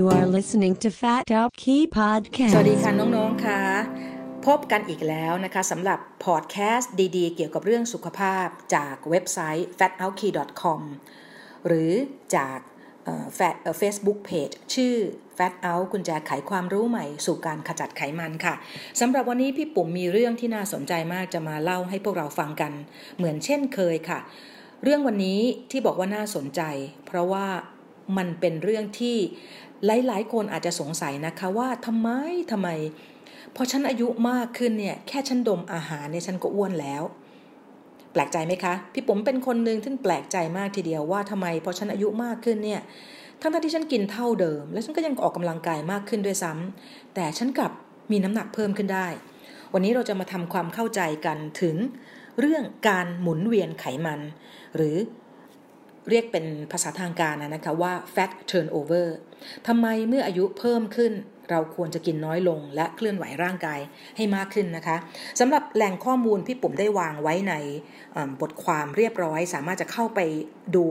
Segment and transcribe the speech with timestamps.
[0.00, 3.60] You are listening to Fat Up Key Podcast สวัสดีค่ะน้องๆค่ะ
[4.46, 10.80] พบกันอีกแล้วนะคะสำหรับพอดแคสต์ดีๆ เกี่ยวกับเรื่องสุขภาพจากเว็บไซต์ fatoutKey.com
[11.66, 11.92] หรือ
[12.36, 12.58] จาก
[13.78, 14.94] เฟซบุ๊กเพจชื่อ
[15.38, 18.54] Fat Out กุญแจไขความรู้ใหม่สู่การขจัดไขมันค่ะ
[19.00, 22.72] สำหรับวันนี้พี่ปุ๋มมีเรื่องที่น่าสนใจมากจะมาเล่าให้พวกเราฟังกัน
[23.16, 24.20] เหมือนเช่นเคยค่ะ
[24.82, 25.40] เรื่องวันนี้
[25.70, 26.62] ที่บอกว่าน่าสนใจ
[27.06, 27.46] เพราะว่า
[28.18, 29.16] มันเป็นเรื่องที่
[29.86, 32.08] หลายๆ คนอาจจะสงสัยนะคะว่าทำไม
[32.52, 32.68] ทำไม
[33.56, 37.02] พอฉันอายุมากขึ้นเนี่ยแค่ฉันดมอาหารเนี่ยฉันก็อ้วนแล้ว
[38.12, 42.80] แปลกใจไหมคะ พี่ผมเป็นคนหนึ่งที่แปลกใจมากทีเดียวว่าทำไมพอฉันอายุมากขึ้นเนี่ย
[43.40, 47.72] ทั้งที่ฉันกินเท่าเดิม และฉันก็ยังออกกำลังกายมากขึ้นด้วยซ้ำแต่ฉันกลับ
[48.10, 49.06] มีน้ำหนักเพิ่มขึ้นได้
[49.72, 51.76] วันนี้เราจะมาทำความเข้าใจกันถึง
[52.40, 54.20] เรื่องการหมุนเวียนไขมัน
[54.76, 54.96] หรือ
[56.08, 59.06] เรียกเป็นภาษาทางการนะคะว่า fat turnover
[59.66, 61.12] ทำไมเมื่ออายุเพิ่มขึ้น
[61.50, 63.80] เราควรจะกินน้อยลงและเคลื่อนไหวร่างกาย
[64.16, 64.96] ให้มากขึ้นนะคะ
[65.40, 67.54] สำหรับแหล่งข้อมูลพี่ปุ่มได้วางไว้ใน
[68.40, 70.20] บทความเรียบร้อย สามารถจะเข้าไป
[70.76, 70.86] ดู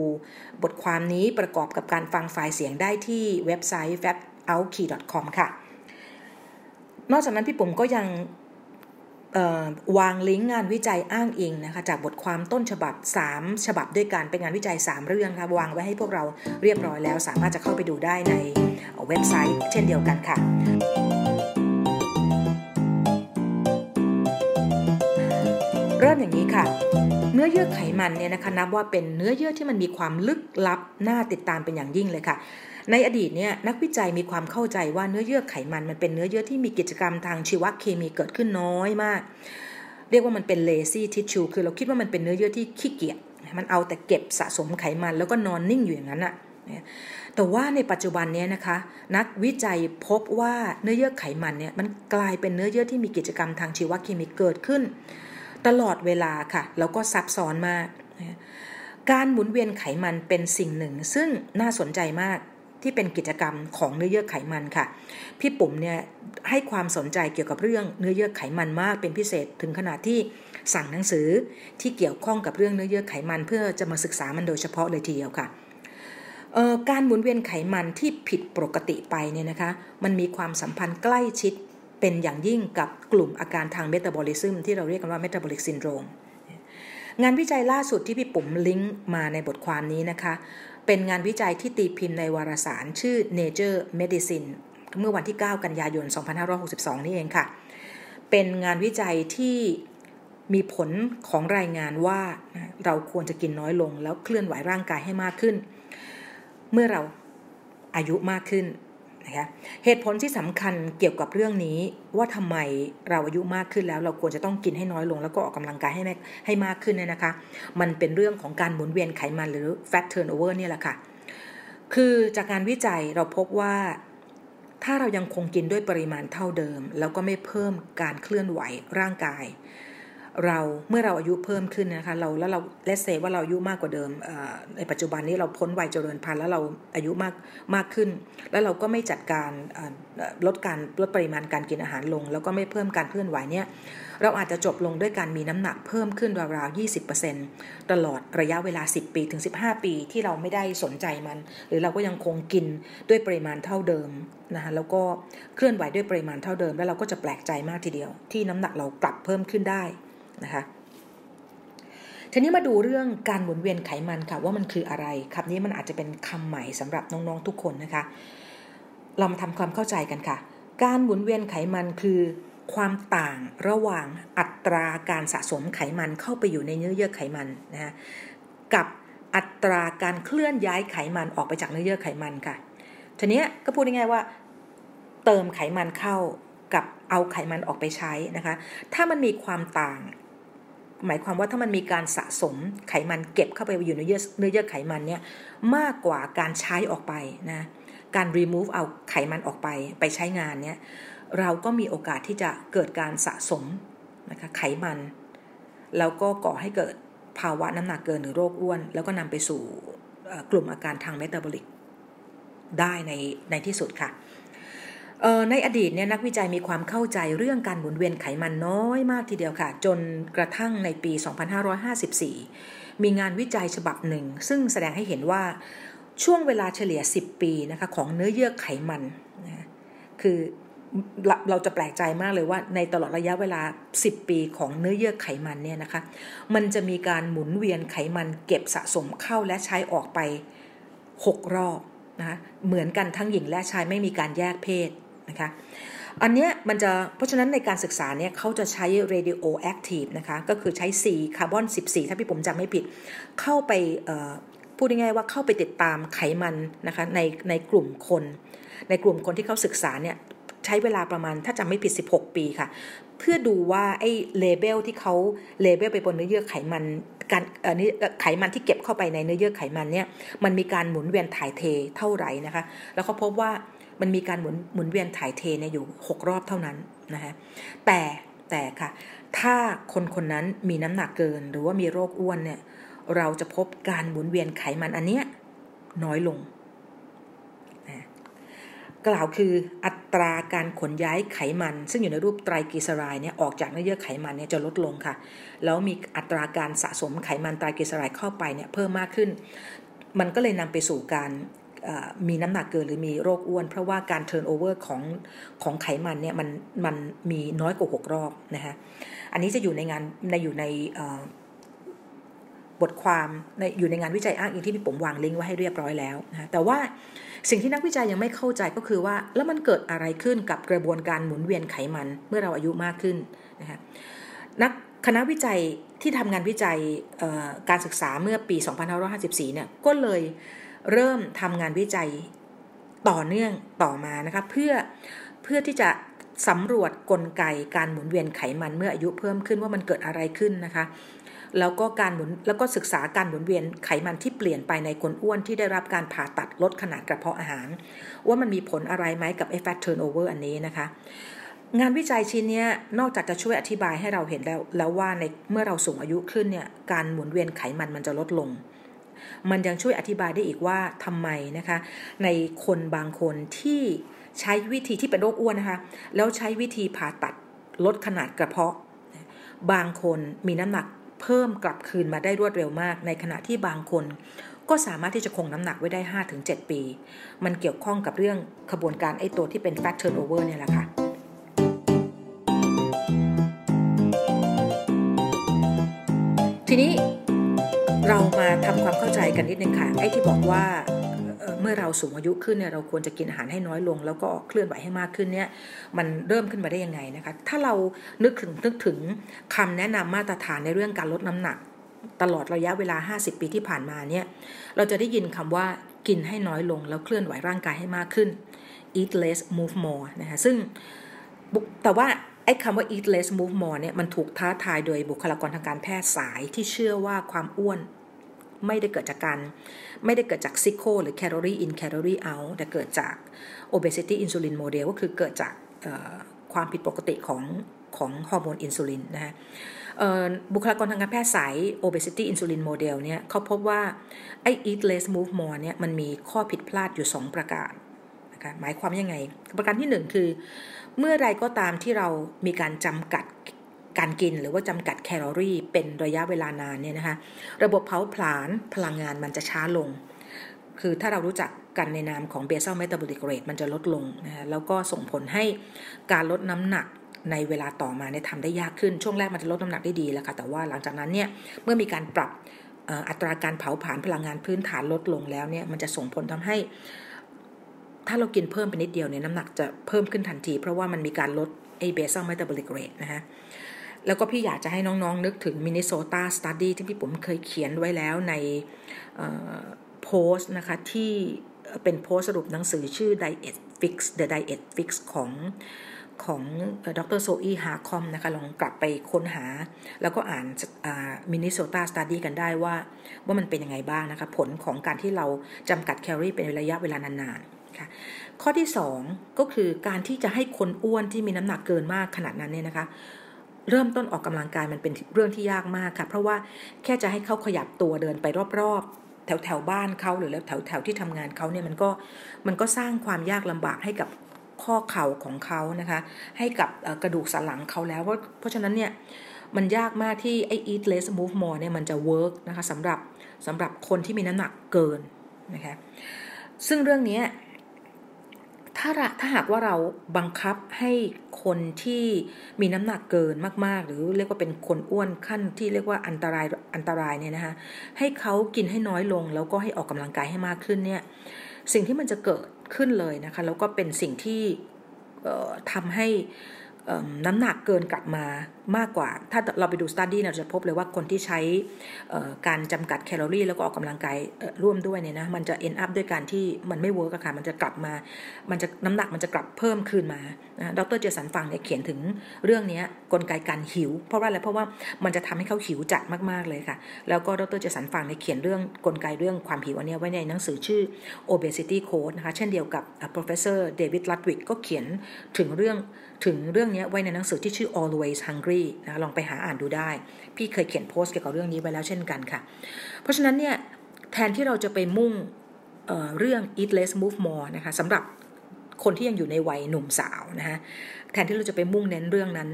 [0.64, 5.48] บทความนี้ประกอบกับการฟังไฟล์เสียงได้ที่เว็บไซต์ fatoutKey.com ค่ะ
[7.12, 8.06] นอกจากนั้นพี่ปุ่มก็ยัง
[9.98, 12.94] วางลิงก์งานวิจัยอ้างอิงนะคะจากบทความต้นฉบับ
[13.30, 16.24] 3 ฉบับด้วยกันเป็นงานวิจัย 3 เรื่องค่ะวางไว้ให้พวกเรา
[16.64, 18.36] เรียบร้อยแล้ว สามารถจะเข้าไปดูได้ใน
[19.08, 20.38] เว็บไซต์ เช่นเดียวกันค่ะ
[26.00, 26.64] เริ่มอย่างนี้ค่ะ
[27.34, 32.36] เนื้อเยื่อไขมันเนี่ยนะคะนับว่าเป็นเนื้อเยื่อที่มันมีความลึกลับน่าติดตามเป็นอย่างยิ่งเลยค่ะ
[32.92, 39.22] ในอดีตเนี่ยนักวิจัยมีความเข้าใจว่าเนื้อเยื่อไขมันมันเป็นเนื้อเยื่อที่มีกิจกรรมทางชีวเคมีเกิดขึ้นน้อยมาก
[40.12, 43.18] เรียกว่ามันเป็น lazy tissue คือเราคิดว่ามันเป็นเนื้อเยื่อที่ขี้เกียจ
[43.58, 46.34] มันเอาแต่เก็บสะสมไขมันแล้วก็นอนนิ่งอยู่อย่างนั้นอะ
[47.36, 48.78] แต่ว่าในปัจจุบันนี้นะคะ
[49.16, 50.54] นักวิจัยพบว่า
[50.84, 54.82] เนื้อเยื่อไขมันเนี่ยมันกลายเป็นเนื้อเยื่อที่มีกิจกรรมทางชีวเคมีเกิดขึ้น
[55.68, 57.88] ตลอดเวลาค่ะแล้วก็ซับซ้อนมาก
[59.12, 61.28] การหมุนเวียนไขมันเป็นสิ่งหนึ่ง ซึ่ง
[61.62, 62.40] น่าสนใจมาก
[62.84, 64.86] ที่เป็นกิจกรรมของเนื้อเยื่อไขมันค่ะ
[65.40, 65.98] พี่ปุ๋มเนี่ย
[66.50, 70.20] ให้ความสนใจเกี่ยวกับเรื่องเนื้อเยื่อไขมันมากเป็นพิเศษถึงขนาดที่
[70.74, 71.28] สั่งหนังสือ
[71.82, 75.48] ที่เกี่ยวข้องกับเรื่องเนื้อเยื่อไขมันเพื่อจะมาศึกษามันโดยเฉพาะเลยทีเดียวค่ะ
[76.90, 79.70] การหมุนเวียนไขมันที่ผิดปกติไปเนี่ยนะคะ
[80.04, 81.54] มันมีความสัมพันธ์ใกล้ชิด
[82.00, 86.04] เป็นอย่างยิ่งกับกลุ่มอาการทางเมตาบอลิซึมที่เราเรียกกันว่า metabolic syndrome
[87.22, 90.34] งานวิจัยล่าสุดที่พี่ปุ๋มลิงก์มาในบทความนี้นะคะ
[90.92, 94.48] เป็นงานวิจัยที่ตีพิมพ์ในวารสารชื่อ Nature Medicine
[95.00, 96.06] เมื่อวันที่ 9 กันยายน
[96.56, 97.46] 2562 นี่เองค่ะ
[98.30, 99.58] เป็นงานวิจัยที่
[100.54, 100.90] มีผล
[101.30, 102.22] ของรายงานว่า
[102.86, 105.56] เราควรจะกินน้อยลง แล้วเคลื่อนไหวร่างกายให้มากขึ้น
[106.72, 107.02] เมื่อเรา
[107.96, 109.46] อายุมากขึ้นะคะ
[109.86, 111.78] เหตุผลที่สำคัญเกี่ยวกับเรื่องนี้
[112.18, 112.58] ว่าทำไม
[113.10, 116.04] เราอายุมากขึ้นแล้ว เราควรจะต้องกินให้น้อยลง แล้วก็ออกกำลังกายให้
[116.46, 117.32] ให้มากขึ้นเนี่ยนะคะ
[117.80, 120.94] มันเป็นเรื่องของการหมุนเวียนไขมันหรือ fat turnover เนี่ยแหละค่ะ
[121.94, 123.76] คือจากการวิจัยเราพบว่า
[124.84, 128.60] ถ้าเรายังคงกินด้วยปริมาณเท่าเดิม แล้วก็ไม่เพิ่มการเคลื่อนไหว
[129.00, 129.44] ร่างกาย
[130.46, 130.60] เรา
[130.90, 134.12] เมื่อเราอายุเพิ่มขึ้นนะคะเราแล้วเราเลสเซว่าเราอายุมากกว่าเดิม
[134.78, 136.60] ในปัจจุบันนี้เราพ้นวัยเจริญพันธุ์แล้วเรา
[136.96, 137.34] อายุมาก
[137.76, 138.10] มากขึ้น
[138.52, 139.52] แล้วเราก็ไม่จัดการ
[140.46, 143.66] ลดการลดปริมาณการกินอาหารลง แล้วก็ไม่เพิ่มการเคลื่อนไหวเนี่ย
[144.22, 146.78] เราอาจจะจบลงด้วยการมีน้ำหนักเพิ่มขึ้นราวๆ
[147.30, 151.38] 20%ตลอดระยะเวลา 10 ปีถึง 15 ปีที่เราไม่ได้สนใจมัน
[151.68, 152.66] หรือเราก็ยังคงกิน
[153.10, 154.10] ด้วยปริมาณเท่าเดิม
[154.56, 155.02] นะคะแล้วก็
[155.56, 159.84] เคลื่อนไหวด้วยปริมาณเท่าเดิม แล้วเราก็จะแปลกใจมากทีเดียว ที่น้ำหนักเรากลับเพิ่มขึ้นได้
[160.44, 160.64] นะคะ
[162.32, 165.06] ทีนี้มาดูเรื่องการหมุนเวียนไขมันค่ะว่ามันคืออะไร
[165.36, 168.04] คำนี้มันอาจจะเป็นคำใหม่สำหรับน้องๆทุกคนนะคะ
[169.18, 170.38] เรามาทำความเข้าใจกันค่ะ
[170.84, 172.20] การหมุนเวียนไขมันคือ
[172.74, 174.08] ความต่างระหว่าง
[174.40, 177.94] อัตราการสะสมไขมันเข้าไปอยู่ในเนื้อเยื่อไขมันนะ
[178.74, 178.88] กับ
[179.36, 182.56] อัตราการเคลื่อนย้ายไขมันออกไปจากเนื้อเยื่อไขมันค่ะ
[183.20, 184.22] ทีนี้ก็พูดง่ายๆว่า
[185.26, 186.18] เติมไขมันเข้า
[186.74, 188.54] กับเอาไขมันออกไปใช้นะคะ
[188.94, 190.00] ถ้ามันมีความต่าง
[191.08, 192.56] หมายความว่าถ้ามันมีการสะสม
[192.90, 195.22] ไขมันเก็บเข้าไปอยู่ในเยื่อเนื้อเยื่อไขมันเนี่ย
[195.76, 197.14] มากกว่าการใช้ออกไป
[197.52, 197.62] นะ
[198.16, 199.68] การ remove เอาไขมันออกไป
[200.00, 200.80] ไปใช้งานเนี่ย
[201.40, 203.64] เราก็มีโอกาสที่จะเกิดการสะสม
[204.32, 204.98] นะคะไขมัน
[205.98, 206.96] แล้วก็ก่อให้เกิด
[207.40, 209.62] ภาวะน้ำหนักเกินหรือโรคอ้วน แล้วก็นำไปสู่
[210.52, 211.66] กลุ่มอาการทางเมตาบอลิก
[212.80, 213.14] ได้ใน
[213.52, 214.10] ในที่สุดค่ะ
[215.50, 220.00] ในอดีตเนี่ยนักวิจัยมีความเข้าใจเรื่องการหมุนเวียนไขมันน้อยมากทีเดียวค่ะ จน
[220.38, 221.12] กระทั่งในปี
[222.28, 225.44] 2554 มีงานวิจัยฉบับหนึ่ง ซึ่งแสดงให้เห็นว่า
[226.24, 229.02] ช่วงเวลาเฉลี่ย 10 ปีนะคะของเนื้อเยื่อไขมัน
[229.46, 229.68] นะ
[230.22, 230.38] คือ
[231.50, 233.62] เราจะแปลกใจมากเลยว่าในตลอดระยะเวลา
[233.98, 236.02] 10 ปีของเนื้อเยื่อไขมันเนี่ยนะคะ
[236.54, 240.20] มันจะมีการหมุนเวียนไขมันเก็บสะสมเข้าและใช้ออกไป
[240.88, 241.80] 6 รอบ
[242.20, 242.38] นะคะ
[242.68, 244.90] เหมือนกันทั้งหญิงและชายไม่มีการแยกเพศ
[245.30, 245.50] นะคะ
[246.24, 252.84] อันเนี้ยมันจะเพราะฉะนั้นในการศึกษาเนี่ยเขาจะใช้ radioactive นะคะ ก็คือใช้สีคาร์บอน 14 ถ้าพี่ผมจำไม่ผิด
[253.42, 253.72] เข้าไป
[254.78, 256.56] พูดง่ายๆว่าเข้าไปติดตามไขมัน
[256.88, 258.24] นะคะในในกลุ่มคน
[258.90, 260.16] ในกลุ่มคนที่เขาศึกษาเนี่ย
[260.66, 262.68] ใช้เวลาประมาณถ้าจำไม่ผิด 16 ปีค่ะ
[263.20, 265.14] เพื่อดูว่าไอ้เลเบลที่เขา
[265.62, 266.84] เลเบลไปบนเนื้อเยื่อไขมัน
[267.32, 267.90] การเอ่อนี่
[268.22, 270.06] ไขมันที่เก็บเข้าไปในเนื้อเยื่อไขมันเนี่ย
[270.44, 271.64] มันมีการหมุนเวียนถ่ายเท
[271.98, 273.52] เท่าไหร่นะคะ แล้วเขาพบว่า
[274.02, 276.78] มันมีการหมุนหมุนเวียนถ่ายเทเนี่ยอยู่ 6 รอบเท่านั้น
[277.14, 277.34] นะคะ
[277.86, 278.02] แต่
[278.50, 278.90] แต่ค่ะ
[279.40, 279.56] ถ้า
[279.94, 282.60] คนคนนั้นมีน้ำหนักเกิน หรือว่ามีโรคอ้วนเนี่ย
[283.16, 285.24] เราจะพบการหมุนเวียนไขมันอันเนี้ย
[286.04, 286.38] น้อยลง
[289.08, 289.54] กล่าวคือ
[289.86, 295.16] อัตราการขนย้ายไขมัน ซึ่งอยู่ในรูปไตรกลีเซอไรด์เนี่ยออกจากเนื้อเยื่อไขมันเนี่ยจะลดลงค่ะ
[295.64, 299.30] แล้วมีอัตราการสะสมไขมันไตรกลีเซอไรด์เข้าไปเนี่ยเพิ่มมากขึ้น
[300.20, 301.32] มันก็เลยนำไปสู่การ
[302.28, 305.02] มีน้ำหนักเกินหรือมีโรคอ้วน เพราะว่าการเทิร์นโอเวอร์ของ
[305.64, 306.48] ของไขมันเนี่ยมัน
[306.86, 306.96] มัน
[307.32, 308.74] มีน้อยกว่า6รอบนะคะ
[309.34, 310.64] อันนี้จะอยู่ในงานในอยู่ใน
[312.82, 313.30] บทความ
[313.60, 316.78] ในอยู่ในงานวิจัยอ้างอิงที่พี่ผมวางลิงก์ไว้ให้เรียบร้อยแล้วนะแต่ว่า
[317.50, 323.18] สิ่งที่นักวิจัยยังไม่เข้าใจก็คือว่า แล้วมันเกิดอะไรขึ้นกับกระบวนการหมุนเวียนไขมันเมื่อเราอายุมากขึ้น
[323.62, 323.78] นะคะ
[324.62, 324.72] นัก
[325.06, 325.60] คณะวิจัย
[326.02, 326.78] ที่ทำงานวิจัย
[327.70, 328.58] การศึกษาเมื่อปี
[329.06, 330.22] 2554 เนี่ยก็เลย
[330.92, 332.10] เริ่มทำงานวิจัย
[333.10, 333.52] ต่อเนื่อง
[333.84, 334.72] ต่อมานะคะเพื่อ
[335.44, 335.90] เพื่อที่จะ
[336.48, 337.44] สำรวจกลไก
[337.76, 340.86] การหมุนเวียนไขมันเมื่ออายุเพิ่มขึ้นว่ามันเกิดอะไรขึ้นนะคะ
[341.60, 347.68] แล้วก็การหมุนแล้วก็ศึกษาการหมุนเวียนไขมันที่เปลี่ยนไปในคนอ้วนที่ได้รับการผ่าตัดลดขนาดกระเพาะอาหาร
[348.28, 350.86] ว่ามันมีผลอะไรไหมกับไอ้ fat turnover อันนี้นะคะ
[351.80, 352.66] งานวิจัยชิ้นนี้
[353.00, 358.50] นอกจากจะช่วยอธิบายให้เราเห็นแล้วแล้วว่าในเมื่อเราสูงอายุขึ้นเนี่ยการหมุนเวียนไขมันมันจะลดลง
[359.50, 361.78] มันยังช่วยอธิบายได้อีกว่าทำไมนะคะ
[362.24, 362.28] ใน
[362.66, 363.82] คนบางคนที่
[364.40, 365.78] ใช้วิธีที่เป็นโรคอ้วนนะคะ
[366.16, 367.34] แล้วใช้วิธีผ่าตัด
[367.86, 368.76] ลดขนาดกระเพาะ
[369.72, 370.86] บางคนมีน้ำหนัก
[371.22, 374.06] เพิ่มกลับคืนมาได้รวดเร็วมาก ในขณะที่บางคน
[374.70, 376.02] ก็สามารถที่จะคงน้ำหนักไว้ได้
[376.36, 376.82] 5-7 ปี
[377.44, 378.38] มันเกี่ยวข้องกับเรื่อง
[378.72, 380.86] ขบวนการไอ้ตัวที่เป็น fat turnover เนี่ยแหละค่ะ
[386.68, 386.92] ทีนี้
[388.12, 390.64] เรามาทำความเข้าใจกันนิดนึงค่ะ ไอ้ที่บอกว่า
[391.62, 395.48] เมื่อเราสูงอายุขึ้นเนี่ยเราควรจะกินอาหารให้น้อยลง แล้วก็เคลื่อนไหวให้มากขึ้นเนี่ย
[395.98, 397.74] มันเริ่มขึ้นมาได้ยังไงนะคะ ถ้าเรา
[398.24, 398.98] นึกถึงนึกถึง
[399.56, 401.58] คำแนะนำมาตรฐานในเรื่องการลดน้ำหนัก
[402.22, 404.26] ตลอดระยะเวลา 50 ปีที่ผ่านมาเนี่ย
[404.76, 405.66] เราจะได้ยินคำว่า
[406.08, 408.30] กินให้น้อยลง แล้วเคลื่อนไหวร่างกายให้มากขึ้น
[409.02, 410.56] eat less move more นะคะซึ่ง
[411.84, 412.08] แต่ว่า
[412.46, 417.80] ไอ้คำว่า eat less move more เนี่ยมันถูกท้าทายโดยบุคลากรทางการแพทย์สายที่เชื่อว่าความอ้วน
[418.68, 419.40] ไม่ได้เกิดจากการ
[420.06, 423.16] ไม่ได้เกิดจาก CICO หรือ calorie in calorie out แต่เกิดจาก
[423.74, 425.54] obesity insulin model ก็คือเกิดจาก
[426.54, 427.44] ความผิดปกติของ
[427.98, 429.34] ของฮอร์โมนอินซูลินนะฮะ
[430.54, 433.82] บุคลากรทางการแพทย์สาย obesity insulin model เนี่ยเขาพบว่า
[434.44, 437.72] ไอ้ eat less move more เนี่ยมันมีข้อผิดพลาดอยู่ 2 ประการ
[438.34, 439.16] นะคะหมายความยังไง
[439.58, 440.28] ประการที่ 1 คือ
[441.00, 442.08] เมื่อไรก็ตามที่เรา
[442.46, 443.26] มีการจำกัด
[443.98, 447.16] การกินหรือว่าจำกัดแคลอรี่เป็นระยะเวลานานเนี่ยนะคะ
[447.64, 449.88] ระบบเผาผลาญพลังงานมันจะช้าลง
[450.80, 455.44] คือถ้าเรารู้จักกันในนามของ basal metabolic rate มันจะลดลงนะคะแล้วก็ส่งผลให้
[456.12, 456.86] การลดน้ำหนัก
[457.32, 461.28] ในเวลาต่อมาเนี่ยทำได้ยากขึ้นช่วงแรกมันจะลดน้ำหนักได้ดีแล้วค่ะแต่ว่าหลังจากนั้นเนี่ย
[461.64, 462.32] เมื่อมีการปรับ
[463.10, 466.58] อัตราการเผาผลาญพลังงานพื้นฐานลดลงแล้วเนี่ยมันจะส่งผลทำให้
[468.08, 473.22] ถ้าเรากินเพิ่มไปนิดเดียวเนี่ยน้ำหนักจะเพิ่มขึ้นทันที เพราะว่ามันมีการลดไอ้ basal metabolic rate นะคะ
[474.10, 478.34] แล้วก็พี่อยากจะให้น้องๆนึกถึง Minnesota study ที่พี่ปุ๋มเคยเขียนไว้แล้วใน
[480.04, 481.12] โพสต์นะคะที่
[481.84, 485.32] เป็นโพสต์สรุปหนังสือชื่อ Diet Fix The Diet Fix ของ
[486.26, 486.44] ของ
[486.98, 487.20] ดร.
[487.24, 489.46] Zoe Harcombe นะคะลองกลับไปค้นหา
[490.02, 490.46] แล้วก็อ่าน
[491.32, 492.76] Minnesota study กันได้ว่า
[493.26, 495.26] ว่ามันเป็นยังไงบ้างนะคะ ผลของการที่เรา
[495.70, 497.88] จำกัดแคลอรี่เป็นระยะเวลานานๆค่ะ
[498.42, 498.68] ข้อที่
[499.04, 502.86] 2 ก็คือการที่จะให้คนอ้วนที่มีน้ำหนักเกินมากขนาดนั้นเนี่ยนะคะ
[503.70, 506.36] เริ่มต้นออกกำลังกายมันเป็นเรื่องที่ยากมากค่ะ เพราะว่า
[506.84, 508.26] แค่จะให้เขาขยับตัวเดินไป
[508.60, 511.90] รอบๆ แถวแถวบ้านเขาหรือแถวแถวที่ทำงานเขาเนี่ยมันก็
[512.48, 514.10] มันก็สร้างความยากลำบากให้กับ
[514.64, 516.00] ข้อเข่าของเขานะคะ
[516.38, 516.70] ให้กับ
[517.04, 518.92] กระดูกสันหลังเขาแล้ว เพราะเพราะฉะนั้นเนี่ย
[519.56, 523.00] มันยากมากที่ไอ้ eat less move more เนี่ยมันจะ work นะคะสำหรับ
[523.48, 525.00] สำหรับคนที่มีน้ำหนักเกิน
[525.56, 525.76] นะคะ
[526.68, 527.20] ซึ่งเรื่องนี้
[528.80, 529.76] ถ้าถ้าหากว่าเรา
[530.18, 530.92] บังคับให้
[531.44, 532.06] คนที่
[532.62, 536.46] มีน้ำหนักเกินมาก ๆ หรือเรียกว่าเป็นคนอ้วนขั้นที่เรียกว่าอันตราย
[536.76, 537.54] อันตรายเนี่ยนะคะ
[537.98, 541.02] ให้เขากินให้น้อยลง แล้วก็ให้ออกกำลังกายให้มากขึ้นเนี่ย
[541.74, 544.42] สิ่งที่มันจะเกิดขึ้นเลยนะคะแล้วก็เป็นสิ่งที่
[545.72, 546.08] ทำให้
[547.26, 548.26] น้ำหนักเกินกลับมา
[548.78, 551.40] มากกว่า ถ้าเราไปดู study เราจะพบเลยว่าคนที่ใช้
[552.48, 554.18] การจำกัดแคลอรี่แล้วก็ออกกำลังกาย
[554.64, 557.94] ร่วมด้วยเนี่ยนะมันจะ end up ด้วยการที่มันไม่ work ค่ะมันจะกลับมา
[558.52, 560.22] มันจะน้ำหนักมันจะกลับเพิ่มคืนมา
[560.78, 562.00] ดรเจสันฟังเนี่ยเขียนถึง
[562.46, 562.82] เรื่องนี้
[563.14, 564.64] กลไกการหิว เพราะว่าอะไรเพราะว่า
[565.04, 566.78] มันจะทำให้เขาหิวจัดมากๆเลยค่ะ
[567.10, 570.82] แล้วก็ดรเจสันฟังเนี่ยเขียนเรื่องกลไกเรื่องความหิวอันนี้ไว้ในหนังสือชื่อ
[571.34, 572.84] obesity code นะคะเช่นเดียวกับ
[573.16, 574.86] professor David Ludwig ก็เขียน
[575.38, 575.78] ถึงเรื่อง
[576.26, 579.90] ถึงเรื่องนี้ไว้ในหนังสือที่ชื่อ always hungry นะลองไปหาอ่านดูได้
[580.36, 582.40] พี่เคยเขียนโพสต์เกี่ยวกับเรื่องนี้ไว้แล้วเช่นกันค่ะ
[583.02, 583.56] เพราะฉะนั้นเนี่ย
[584.14, 585.12] แทนที่เราจะไปมุ่ง
[585.88, 588.04] เเรื่อง eat less move more นะคะสำหรับ
[588.84, 590.58] คนที่ยังอยู่ในวัยหนุ่มสาวนะคะ
[591.14, 592.50] แทนที่เราจะไปมุ่งเน้นเรื่องนั้น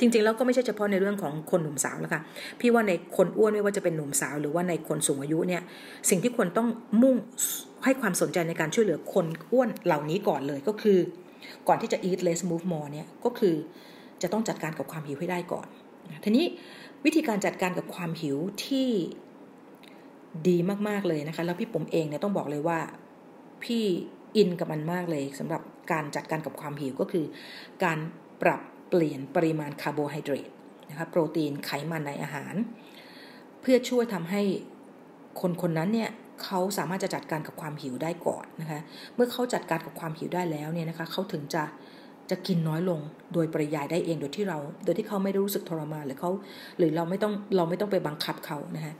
[0.00, 2.22] จริงๆ แล้วก็ไม่ใช่เฉพาะในเรื่องของคนหนุ่มสาวแล้วค่ะ
[2.60, 5.62] พี่ว่าในคนอ้วนไม่ว่าจะเป็นหนุ่มสาว หรือว่าในคนสูงอายุเนี่ย
[6.10, 6.68] สิ่งที่ควรต้อง
[7.02, 7.16] มุ่ง
[7.84, 10.98] ให้ความสนใจในการช่วยเหลือคนอ้วนเหล่านี้ก่อนเลยก็คือ
[11.68, 13.54] ก่อนที่จะ eat less move more เนี่ยก็คือ
[14.22, 15.66] จะต้องจัดการกับความหิวให้ได้ก่อน
[16.24, 16.46] ทีนี้
[17.04, 18.88] วิธีการจัดการกับความหิวที่
[20.48, 20.56] ดี
[20.88, 22.78] มากๆเลยนะคะ แล้วพี่ปุ๋มเองเนี่ยต้องบอกเลยว่า
[23.64, 23.84] พี่
[24.36, 27.24] อินกับมันมากเลยสำหรับการจัดการกับความหิวก็คือ
[27.84, 27.98] การ
[28.42, 30.48] ปรับเปลี่ยนปริมาณคาร์โบไฮเดรต
[30.90, 32.54] นะคะโปรตีนไขมันในอาหาร
[33.60, 34.42] เพื่อช่วยทำให้
[35.40, 36.10] คนคนนั้นเนี่ย
[36.44, 38.80] เขาสามารถจะจัดการกับความหิวได้ก่อนนะคะ
[39.14, 41.62] เมื่อเขาจัดการกับความหิวได้แล้วเนี่ยนะคะเขาถึงจะ
[42.30, 43.00] จะกินน้อยลง
[43.34, 46.30] โดยปริยายได้เองโดยที่เรา โดยที่เขาไม่ได้รู้สึกทรมานหรือเขา
[46.78, 48.94] หรือเราไม่ต้องเราไม่ต้องไปบังคับเขานะคะ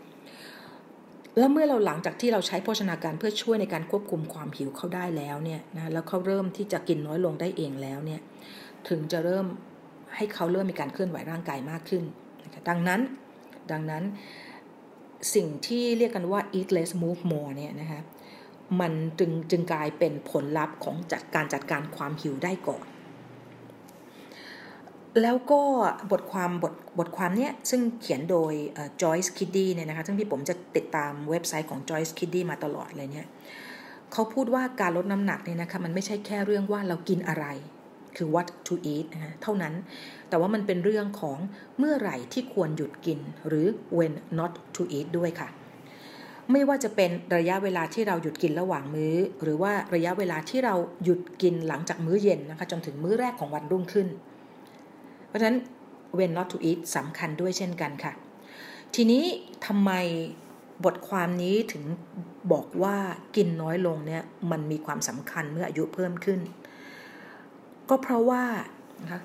[1.38, 8.20] แล้วเมื่อเราหลังจากที่เราใช้โภชนาการเพื่อช่วยในการควบคุมความหิวเขาได้แล้วเนี่ยนะแล้วเขาเริ่มที่จะกินน้อยลงได้เองแล้วเนี่ย
[8.88, 9.46] ถึงจะเริ่ม
[10.16, 12.04] ให้เขาเริ่มมีการเคลื่อนไหวร่างกายมากขึ้น
[12.44, 13.00] นะะดังนั้น
[13.72, 14.02] ดังนั้น
[15.34, 18.00] สิ่งที่เรียกกันว่า eat less move more เนี่ยนะคะ
[18.80, 22.84] มันจึงจึงกลายเป็นผลลัพธ์ของจัดการจัดการความหิวได้ก่อน
[25.22, 25.62] แล้วก็
[26.10, 28.52] บทความบทบทความเนี้ยซึ่งเขียนโดย
[29.02, 33.26] Joyce Kiddy เนี่ยนะคะซึ่งพี่ผมจะติดตามเว็บไซต์ของ Joyce Kiddy มาตลอดเลยเนี่ย
[34.12, 37.46] เขาพูดว่าการลดน้ำหนักเนี่ยนะคะมันไม่ใช่แค่เรื่องว่าเรากินอะไร
[38.18, 39.74] คือ what to eat นะเท่านั้น
[40.28, 41.38] แต่ว่ามันเป็นเรื่องของ
[41.78, 43.66] เมื่อไหร่ที่ควรหยุดกินหรือ
[43.98, 45.48] when not to eat ด้วยค่ะ
[46.52, 54.08] ไม่ว่าจะเป็นระยะเวลาที่เราหยุดกินระหว่างมื้อ หรือว่าระยะเวลาที่เราหยุดกินหลังจากมื้อเย็นนะคะจนถึงมื้อแรกของวันรุ่งขึ้น
[55.28, 55.58] เพราะฉะนั้น
[56.18, 58.12] when not to eat สำคัญด้วยเช่นกันค่ะ
[58.94, 59.24] ทีนี้
[59.66, 59.90] ทำไม
[60.84, 61.84] บทความนี้ถึง
[62.52, 62.96] บอกว่า
[63.36, 66.40] กินน้อยลงเนี่ยมันมีความสำคัญเมื่ออายุเพิ่มขึ้น
[67.90, 68.42] ก็เพราะว่า
[69.02, 69.20] นะคะ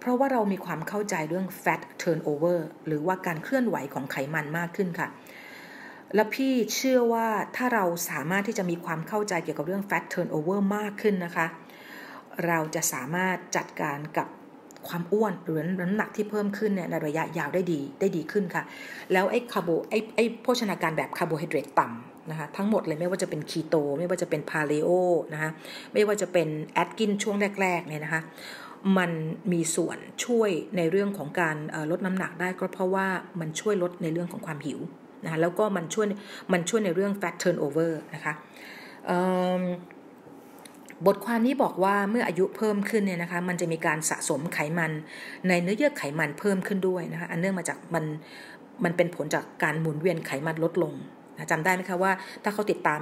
[0.00, 5.08] เพราะว่าเรามีความเข้าใจเรื่อง fat turnover หรือว่าการเคลื่อนไหวของไขมันมากขึ้นค่ะ
[6.14, 11.46] และพี่เชื่อว่าถ้าเราสามารถที่จะมีความเข้าใจเกี่ยวกับเรื่อง fat turnover มากขึ้นนะคะ
[12.46, 14.28] เราจะสามารถจัดการกับ
[14.88, 18.62] ความอ้วนหรือน้ำหนักที่เพิ่มขึ้นเนี่ยในระยะยาวได้ดีได้ดีขึ้นค่ะ
[19.12, 24.90] แล้วไอ้คาร์โบไอ้ไอ้โภชนาการแบบคาร์โบไฮเดรตต่ำ นะคะทั้งหมดเลยไม่ว่าจะเป็นคีโตไม่ว่าจะเป็น paleo
[25.32, 25.50] นะคะ
[25.92, 28.22] ไม่ว่าจะเป็น Atkins ช่วงแรกๆเนี่ยนะคะ
[28.98, 29.10] มัน
[29.52, 31.56] มีส่วนช่วยในเรื่องของการ
[31.90, 33.06] ลดน้ำหนักได้ก็เพราะว่า
[33.40, 34.80] มันช่วยลดในเรื่องของความหิว
[35.24, 36.06] นะคะแล้วก็มันช่วย
[36.52, 38.32] มันช่วยในเรื่อง fat turnover นะคะ
[41.06, 44.92] บทความนี้บอกว่าเมื่ออายุเพิ่มขึ้นเนี่ยนะคะมันจะมีการสะสมไขมัน
[45.48, 48.04] ในเนื้อเยื่อไขมันเพิ่มขึ้นด้วยนะคะอันเนื่องมาจากมัน
[48.84, 50.92] มันเป็นผลจากการหมุนเวียนไขมันลดลง
[51.50, 52.12] จำได้ไหมคะว่า
[52.44, 53.00] ถ้าเขาติดตาม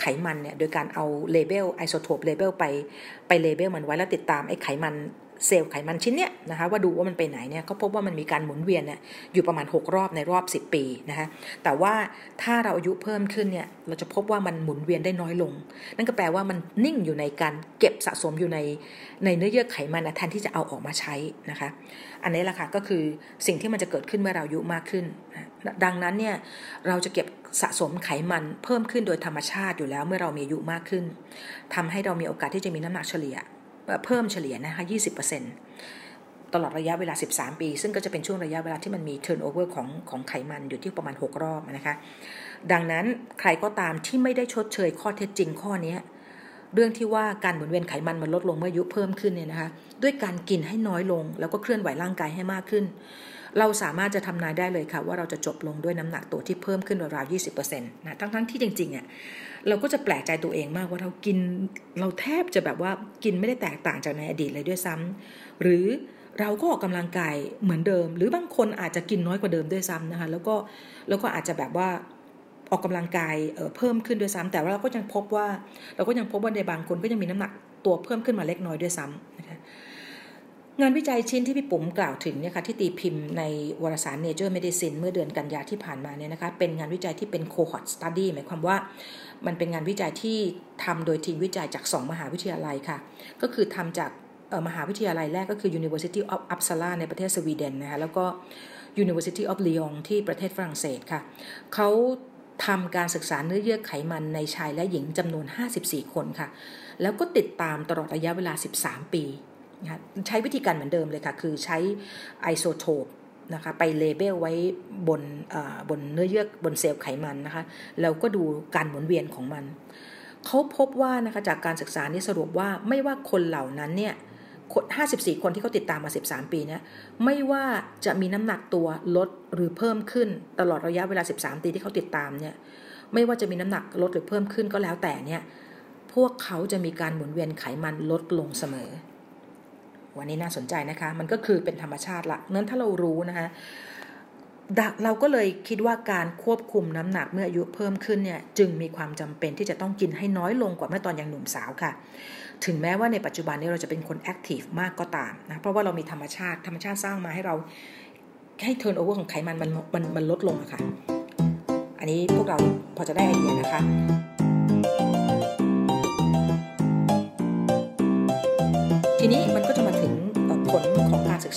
[0.00, 2.64] ไขมันเนี่ยโดยการเอาเลเบลไอโซโทปเลเบลไป
[3.28, 4.96] ไปเลเบลมันไว้แล้วติดตามไอไขมัน
[5.46, 9.00] เซลล์ไขมันชิ้นเนี้ยนะคะว่าดูว่ามันไปไหนเนี่ยก็พบว่ามันมีการหมุนเวียนเนี่ย
[9.32, 11.26] อยู่ประมาณ 6 รอบในรอบ 10 ปีนะคะ
[11.64, 11.92] แต่ว่า
[12.42, 15.52] ถ้าเราอายุเพิ่มขึ้นเนี่ยเราจะพบว่ามันหมุนเวียนได้น้อยลง
[15.96, 18.58] นั่นก็แปลว่ามันนิ่งอยู่ในการเก็บสะสมอยู่ใน
[19.24, 21.14] ในเนื้อเยื่อไขมันแทนที่จะเอาออกมาใช้
[21.50, 21.68] นะคะ
[22.24, 23.02] อันนี้แหละค่ะก็คือ
[23.46, 25.04] สิ่งที่มันจะเกิดขึ้นเมื่อเราอายุมากขึ้น
[25.84, 26.36] ดังนั้นเนี่ย
[26.88, 27.26] เราจะเก็บ
[27.60, 31.04] สะสมไขมันเพิ่มขึ้นโดยธรรมชาติอยู่แล้วเมื่อเรามีอายุมากขึ้น
[31.74, 33.36] ทำให้เรามีโอกาสที่จะมีน้ำหนักเฉลี่ย
[34.04, 34.84] เพิ่มเฉลี่ยนะคะ
[35.68, 41.94] 20%ตลอดระยะเวลา 13 ปี ซึ่งก็จะเป็นช่วงระยะเวลาที่มันมี turnover ของของไขมันอยู่ที่ประมาณ 6 รอบนะคะ
[42.72, 43.04] ดังนั้น
[43.40, 45.96] ใครก็ตามที่ไม่ได้ชดเชยข้อเท็จจริงข้อนี้
[46.74, 49.68] เรื่องที่ว่าการหมุนเวียนไขมันมันลดลงเมื่ออายุเพิ่มขึ้นเนี่ยนะคะ
[50.02, 52.84] ด้วยการกินให้น้อยลง แล้วก็เคลื่อนไหวร่างกายให้มากขึ้น
[53.58, 59.06] เราสามารถจะทำนายได้เลยค่ะ ว่าเราจะจบลงด้วยน้ำหนักตัวที่เพิ่มขึ้นราวๆ20%นะทั้งๆที่จริงๆอะ
[59.68, 61.38] เราก็จะแปลกใจตัวเองมากว่าเรากิน
[62.00, 62.90] เราแทบจะแบบว่า
[63.24, 65.86] กินไม่ได้แตกต่างจากในอดีตเลยด้วยซ้ำหรือ
[66.40, 70.54] เราก็ออกกำลังกายเหมือนเดิม หรือบางคนอาจจะกินน้อยกว่าเดิมด้วยซ้ำนะคะแล้วก็
[71.08, 71.88] แล้วก็อาจจะแบบว่า
[72.70, 75.46] ออกกำลังกายเเพิ่มขึ้นด้วยซ้ำแต่ว่าเราก็ยังพบว่า
[75.96, 77.52] เราก็ยังพบว่าในบางคนก็ยังมีน้ำหนัก
[77.84, 79.35] ตัวเพิ่มขึ้นมาเล็กน้อยด้วยซ้ำนะคะ
[80.80, 83.42] งานวิจัยชิ้นที่พี่ปุ๋มกล่าวถึงเนี่ยค่ะที่ตีพิมพ์ใน
[83.82, 88.76] วารสาร Nature Medicine เมื่อเดือนกันยาที่ผ่านมาเนี่ยนะคะเป็นงานวิจัยที่เป็น cohort study หมายความว่า
[89.46, 90.38] มันเป็นงานวิจัยที่
[90.84, 92.98] ทำโดยทีมวิจัยจาก 2 มหาวิทยาลัยค่ะ
[93.42, 94.10] ก็คือทำจาก
[94.66, 98.24] มหาวิทยาลัยแรกก็คือ University of Uppsala ในประเทศสวีเดนนะคะแล้วก็
[99.02, 101.20] University of Lyon ที่ประเทศฝรั่งเศสค่ะ
[101.74, 101.88] เขา
[102.66, 105.46] ทำการศึกษาเนื้อเยื่อไขมันในชายและหญิงจำนวน
[105.80, 106.48] 54 คนค่ะ
[107.02, 108.52] แล้วก็ติดตามตลอดระยะเวลา
[108.82, 109.24] 13 ปี
[110.26, 111.78] ใช้วิธีการเหมือนเดิมเลยค่ะ คือใช้
[112.42, 113.06] ไอโซโทป
[113.54, 114.52] นะคะไปเลเบลไว้
[115.08, 115.22] บน
[115.88, 117.62] บนเนื้อเยื่อบนเซลล์ไขมันนะคะ
[118.00, 118.42] แล้วก็ดู
[118.74, 119.64] การหมุนเวียนของมัน
[120.46, 124.14] เขาพบว่านะคะจากการศึกษานี้สรุปว่าไม่ว่าคนเหล่านั้นเนี่ย
[124.78, 126.80] 54 คนที่เขาติดตามมา 13 ปีเนี่ย
[127.24, 127.64] ไม่ว่า
[128.04, 130.28] จะมีน้ำหนักตัวลดหรือเพิ่มขึ้น
[130.60, 132.54] ตลอดระยะเวลา 13 ปีที่เขาติดตามเนี่ย
[133.14, 135.42] ไม่ว่าจะมีน้ำหนักลดหรือเพิ่มขึ้นก็แล้วแต่เนี่ย
[136.14, 138.90] พวกเขาจะมีการหมุนเวียนไขมันลดลงเสมอ
[140.18, 143.46] อันนี้น่าสนใจนะคะ มันก็คือเป็นธรรมชาติละนั้นถ้าเรารู้นะคะ
[145.04, 151.92] เราก็เลยคิดว่าการควบคุมน้ำหนักเมื่ออายุเพิ่มขึ้นเนี่ยจึงมีความจำเป็นที่จะต้องกินให้น้อยลงกว่าเมื่อตอนยังหนุ่มสาวค่ะ
[152.64, 157.54] ถึงแม้ว่าในปัจจุบันนี้เราจะเป็นคน active มากก็ตามนะเพราะว่าเรามีธรรมชาติธรรมชาติสร้างมาให้เรา
[158.64, 160.80] ให้ turnover ของไขมันมันมันมันลดลงอะค่ะ
[161.98, 162.58] อันนี้พวกเรา
[162.96, 164.45] พอจะได้ไอเดียนะคะ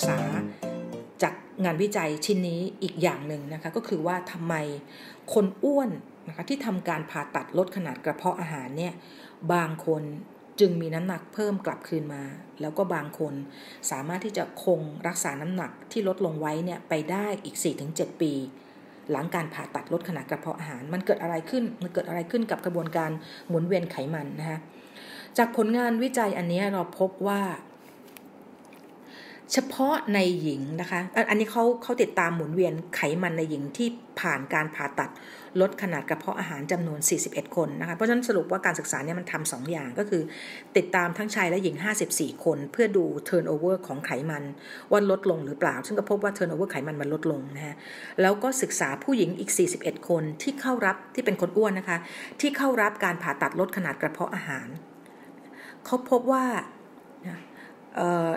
[0.06, 0.18] ษา
[1.22, 4.54] จากงานวิจัยชิ้นนี้อีกอย่างหนึ่งนะคะก็คือว่าทำไม
[5.32, 5.90] คนอ้วน
[6.28, 8.92] นะคะที่ทำการผ่าตัดลดขนาดกระเพาะอาหารเนี่ย
[9.52, 10.02] บางคน
[10.60, 12.22] จึงมีน้ำหนักเพิ่มกลับคืนมา
[12.60, 13.34] แล้วก็บางคน
[13.90, 17.56] สามารถที่จะคงรักษาน้ำหนักที่ลดลงไว้เนี่ยไปได้อีก
[17.88, 18.32] 4-7 ปี
[19.10, 23.10] หลังการผ่าตัดลดขนาดกระเพาะอาหาร มันเกิดอะไรขึ้นมันเกิดอะไรขึ้นกับกระบวนการ
[23.48, 24.58] หมุนเวียนไขมันนะคะ
[25.38, 27.40] จากผลงานวิจัยอันนี้เราพบว่า
[29.52, 33.88] เฉพาะในหญิงนะคะ อันนี้เขาเขาติดตามหมุนเวียนไขมันในหญิงที่
[34.20, 35.10] ผ่านการผ่าตัด
[35.60, 40.22] ลดขนาดกระเพาะอาหารจำนวน 41 คนนะคะ เพราะฉะนั้นสรุปว่าการศึกษาเนี่ยมันทำสองอย่างก็คือ
[40.76, 41.76] ติดตามทั้งชายและหญิง
[42.10, 44.44] 54 คน เพื่อดู turnover ของไขมัน
[44.90, 47.76] ว่าลดลงหรือเปล่า ซึ่งก็พบว่า turnover ไขมันมันลดลงนะฮะ
[48.20, 51.98] แล้วก็ศึกษาผู้หญิงอีก 41 คนที่เข้ารับที่เป็นคนอ้วนนะคะ
[52.40, 54.68] ที่เข้ารับการผ่าตัดลดขนาดกระเพาะอาหาร
[55.86, 56.44] เขาพบว่า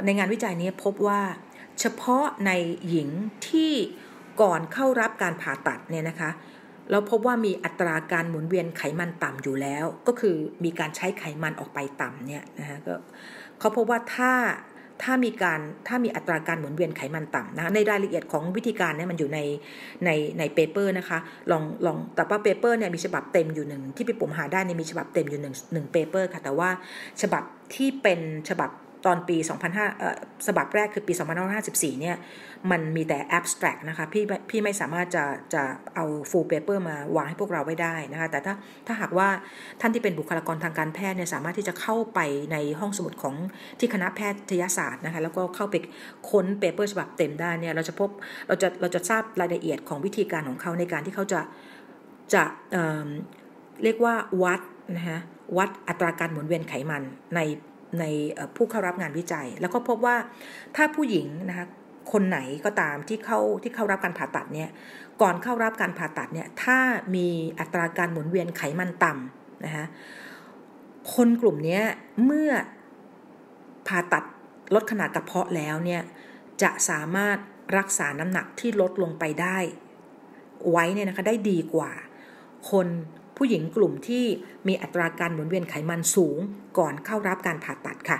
[0.05, 1.21] ในงานวิจัยนี้พบว่า
[1.79, 2.51] เฉพาะใน
[2.89, 3.09] หญิง
[3.47, 3.71] ที่
[4.41, 6.31] ก่อนเข้ารับการผ่าตัดเนี่ยนะคะ
[6.91, 12.95] เราพบว่ามีอัตราการหมุนเวียนไขมันต่ำอยู่แล้ว ก็คือมีการใช้ไขมันออกไปต่ำเนี่ยนะคะก็
[13.59, 14.31] เขาพบว่าถ้า
[15.03, 19.39] ถ้ามีการถ้ามีอัตราการหมุนเวียนไขมันต่ำนะในรายละเอียดของวิธีการเนี่ยมันอยู่ใน
[20.05, 21.19] ในใน paper นะคะ
[21.51, 26.69] ลองลองแต่ว่า paper เนี่ยมีฉบับเต็มอยู่หนึ่งที่พี่ปุ๋มหาได้เนี่ยมีฉบับเต็มอยู่หนึ่งหนึ่ง paper ค่ะแต่ว่า
[27.21, 27.43] ฉบับ
[27.75, 28.69] ที่เป็นฉบับ
[29.05, 29.37] ตอนปี
[29.91, 31.13] 2005ฉบับแรกคือปี
[31.57, 32.15] 2554 เนี่ย
[32.71, 35.63] มันมีแต่ abstract นะคะ พี่พี่ไม่สามารถจะจะ
[35.95, 38.53] เอา full paper มาวางให้พวกเราไว้ได้นะคะ แต่ถ้า
[38.87, 39.29] ถ้าหากว่า
[39.81, 42.19] ท่านที่เป็นบุคลากรทางการแพทย์เนี่ย สามารถที่จะเข้าไป
[42.51, 43.35] ในห้องสมุดของ
[43.79, 44.19] ที่คณะแพ
[44.51, 45.75] ทยศาสตร์นะคะ แล้วก็เข้าไป
[46.29, 48.09] ค้นเปเปอร์ฉบับเต็มได้เนี่ย เราจะพบ
[48.47, 51.41] เราจะเราจะทราบรายละเอียดของวิธีการของเขาในการที่เขาจะ
[52.33, 54.13] จะเเรียกว่า
[54.43, 54.61] วัด
[54.97, 55.19] นะคะ
[55.57, 57.03] วัดอัตราการหมุนเวียนไขมัน
[57.35, 57.39] ใน
[57.99, 58.05] ใน
[58.55, 60.17] ผู้เข้ารับงานวิจัย แล้วก็พบว่า
[60.75, 61.67] ถ้าผู้หญิงนะคะ
[62.11, 64.69] คนไหนก็ตามที่เข้าที่เข้ารับการผ่าตัดเนี่ย
[65.21, 66.77] ก่อนเข้ารับการผ่าตัดเนี่ยถ้า
[67.15, 67.27] มี
[67.59, 69.85] อัตราการหมุนเวียนไขมันต่ำนะคะ
[71.13, 71.81] คนกลุ่มนี้
[72.25, 72.51] เมื่อ
[73.87, 74.23] ผ่าตัด
[74.75, 76.01] ลดขนาดกระเพาะแล้วเนี่ย
[76.63, 77.37] จะสามารถ
[77.77, 79.57] รักษาน้ำหนักที่ลดลงไปได้
[80.71, 81.91] ไว้เนี่ยนะคะได้ดีกว่า
[82.71, 82.87] คน
[83.37, 84.25] ผู้หญิงกลุ่มที่
[84.67, 86.37] มีอัตราการหมุนเวียนไขมันสูง
[86.77, 88.19] ก่อนเข้ารับการผ่าตัดค่ะ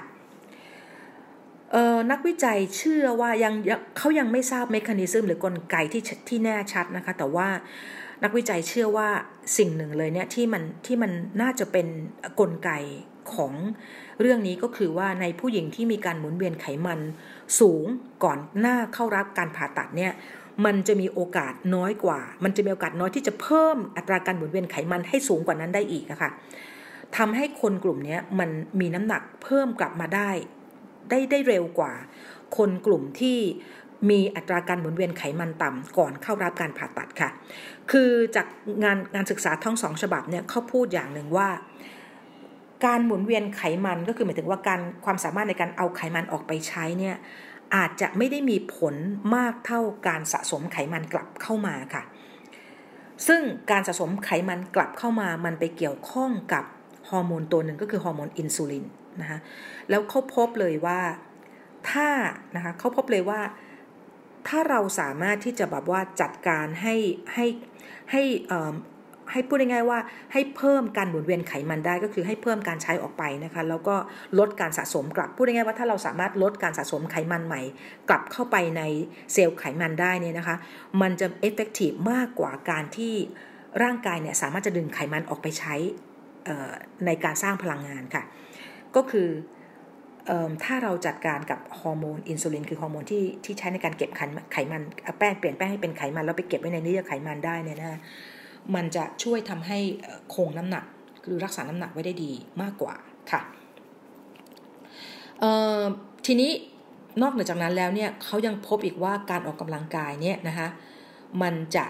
[2.12, 3.54] นักวิจัยเชื่อว่ายัง
[3.98, 7.48] เขายังไม่ทราบเมคานิซึมหรือกลไกที่ที่แน่ชัดนะคะ แต่ว่า
[8.24, 9.10] นักวิจัยเชื่อว่า
[9.58, 11.88] สิ่งหนึ่งเลยเนี่ยที่มันที่มันน่าจะเป็น
[12.40, 12.72] กลไก
[13.34, 13.54] ของ
[14.22, 17.00] เรื่องนี้ก็คือว่าในผู้หญิงที่มีการหมุนเวียนไขมัน
[17.60, 17.86] สูง
[18.24, 20.12] ก่อนหน้าเข้ารับการผ่าตัดเนี่ย
[20.66, 26.30] มันจะมีโอกาสน้อยกว่า มันจะมีโอกาสน้อยที่จะเพิ่มอัตราการหมุนเวียนไขมันให้สูงกว่านั้นได้อีกนะคะ
[27.18, 30.30] ทำให้คนกลุ่มนี้มันมีน้ำหนักเพิ่มกลับมาได้
[31.10, 31.94] ได้ได้เร็วกว่า
[32.58, 33.38] คนกลุ่มที่
[34.10, 37.30] มีอัตราการหมุนเวียนไขมันต่ำก่อนเข้ารับการผ่าตัดค่ะ
[37.92, 38.48] คือจาก
[38.84, 41.50] งานงานศึกษาทั้งสองฉบับเนี่ยเขาพูดอย่างหนึ่งว่า
[42.86, 47.16] การหมุนเวียนไขมันก็คือหมายถึงว่าการความสามารถในการเอาไขมันออกไปใช้เนี่ย
[47.76, 48.96] อาจจะไม่ได้มีผล
[49.36, 52.04] มากเท่าการสะสมไขมันกลับเข้ามาค่ะ
[53.28, 56.66] ซึ่งการสะสมไขมันกลับเข้ามามันไปเกี่ยวข้องกับ
[57.10, 58.86] ฮอร์โมนตัวหนึ่งก็คือฮอร์โมนอินซูลิน
[59.22, 59.40] นะคะ
[59.90, 61.00] แล้วเขาพบเลยว่า
[61.92, 62.10] ถ้า
[62.56, 63.42] นะคะเขาพบเลยว่า
[64.48, 66.96] ถ้าเราสามารถที่จะแบบว่าจัดการให้
[67.34, 67.46] ให้
[68.12, 68.22] ให้
[69.32, 70.00] ให้พูดง่ายๆว่า
[70.34, 73.96] ให้เพิ่มการหมุนเวียนไขมันได้ก็คือให้เพิ่มการใช้ออกไปนะคะแล้วก็
[74.40, 77.62] ลดการสะสมกลับพูดง่ายๆว่าถ้าเราสามารถลดการสะสมไขมันใหม่
[78.10, 78.82] กลับเข้าไปใน
[79.34, 80.56] เซลล์ไขมันได้เนี่ยนะคะ
[81.02, 83.14] มันจะเอฟเฟกตีฟมากกว่าการที่
[83.84, 85.76] ร่างกายเนี่ยสามารถจะดึงไขมันออกไปใช้
[87.06, 88.24] ในการสร้างพลังงานค่ะ
[88.96, 89.30] ก็คือ
[90.64, 94.10] ถ้าเราจัดการกับฮอร์โมนอินซูลินคือฮอร์โมนที่ที่ใช้ในการเก็บ
[94.54, 94.82] ไขมัน
[95.20, 98.00] แป้งเปลี่ยนแป้งให้เป็นไขมันแล้วไปเก็บไว้ในเนื้อไขมันได้เนี่ยนะ
[98.76, 99.80] มันจะช่วยทำให้
[100.34, 100.86] คงน้ำหนัก
[101.26, 102.96] หรือรักษาน้ำหนักไว้ได้ดีมากกว่า
[103.32, 103.42] ค่ะ
[106.26, 106.52] ทีนี้
[107.22, 110.68] นอกเหนือจากนั้นแล้วเนี่ยเขายังพบอีกว่าการออกกำลังกายเนี่ยนะคะ
[111.42, 111.86] มันจะ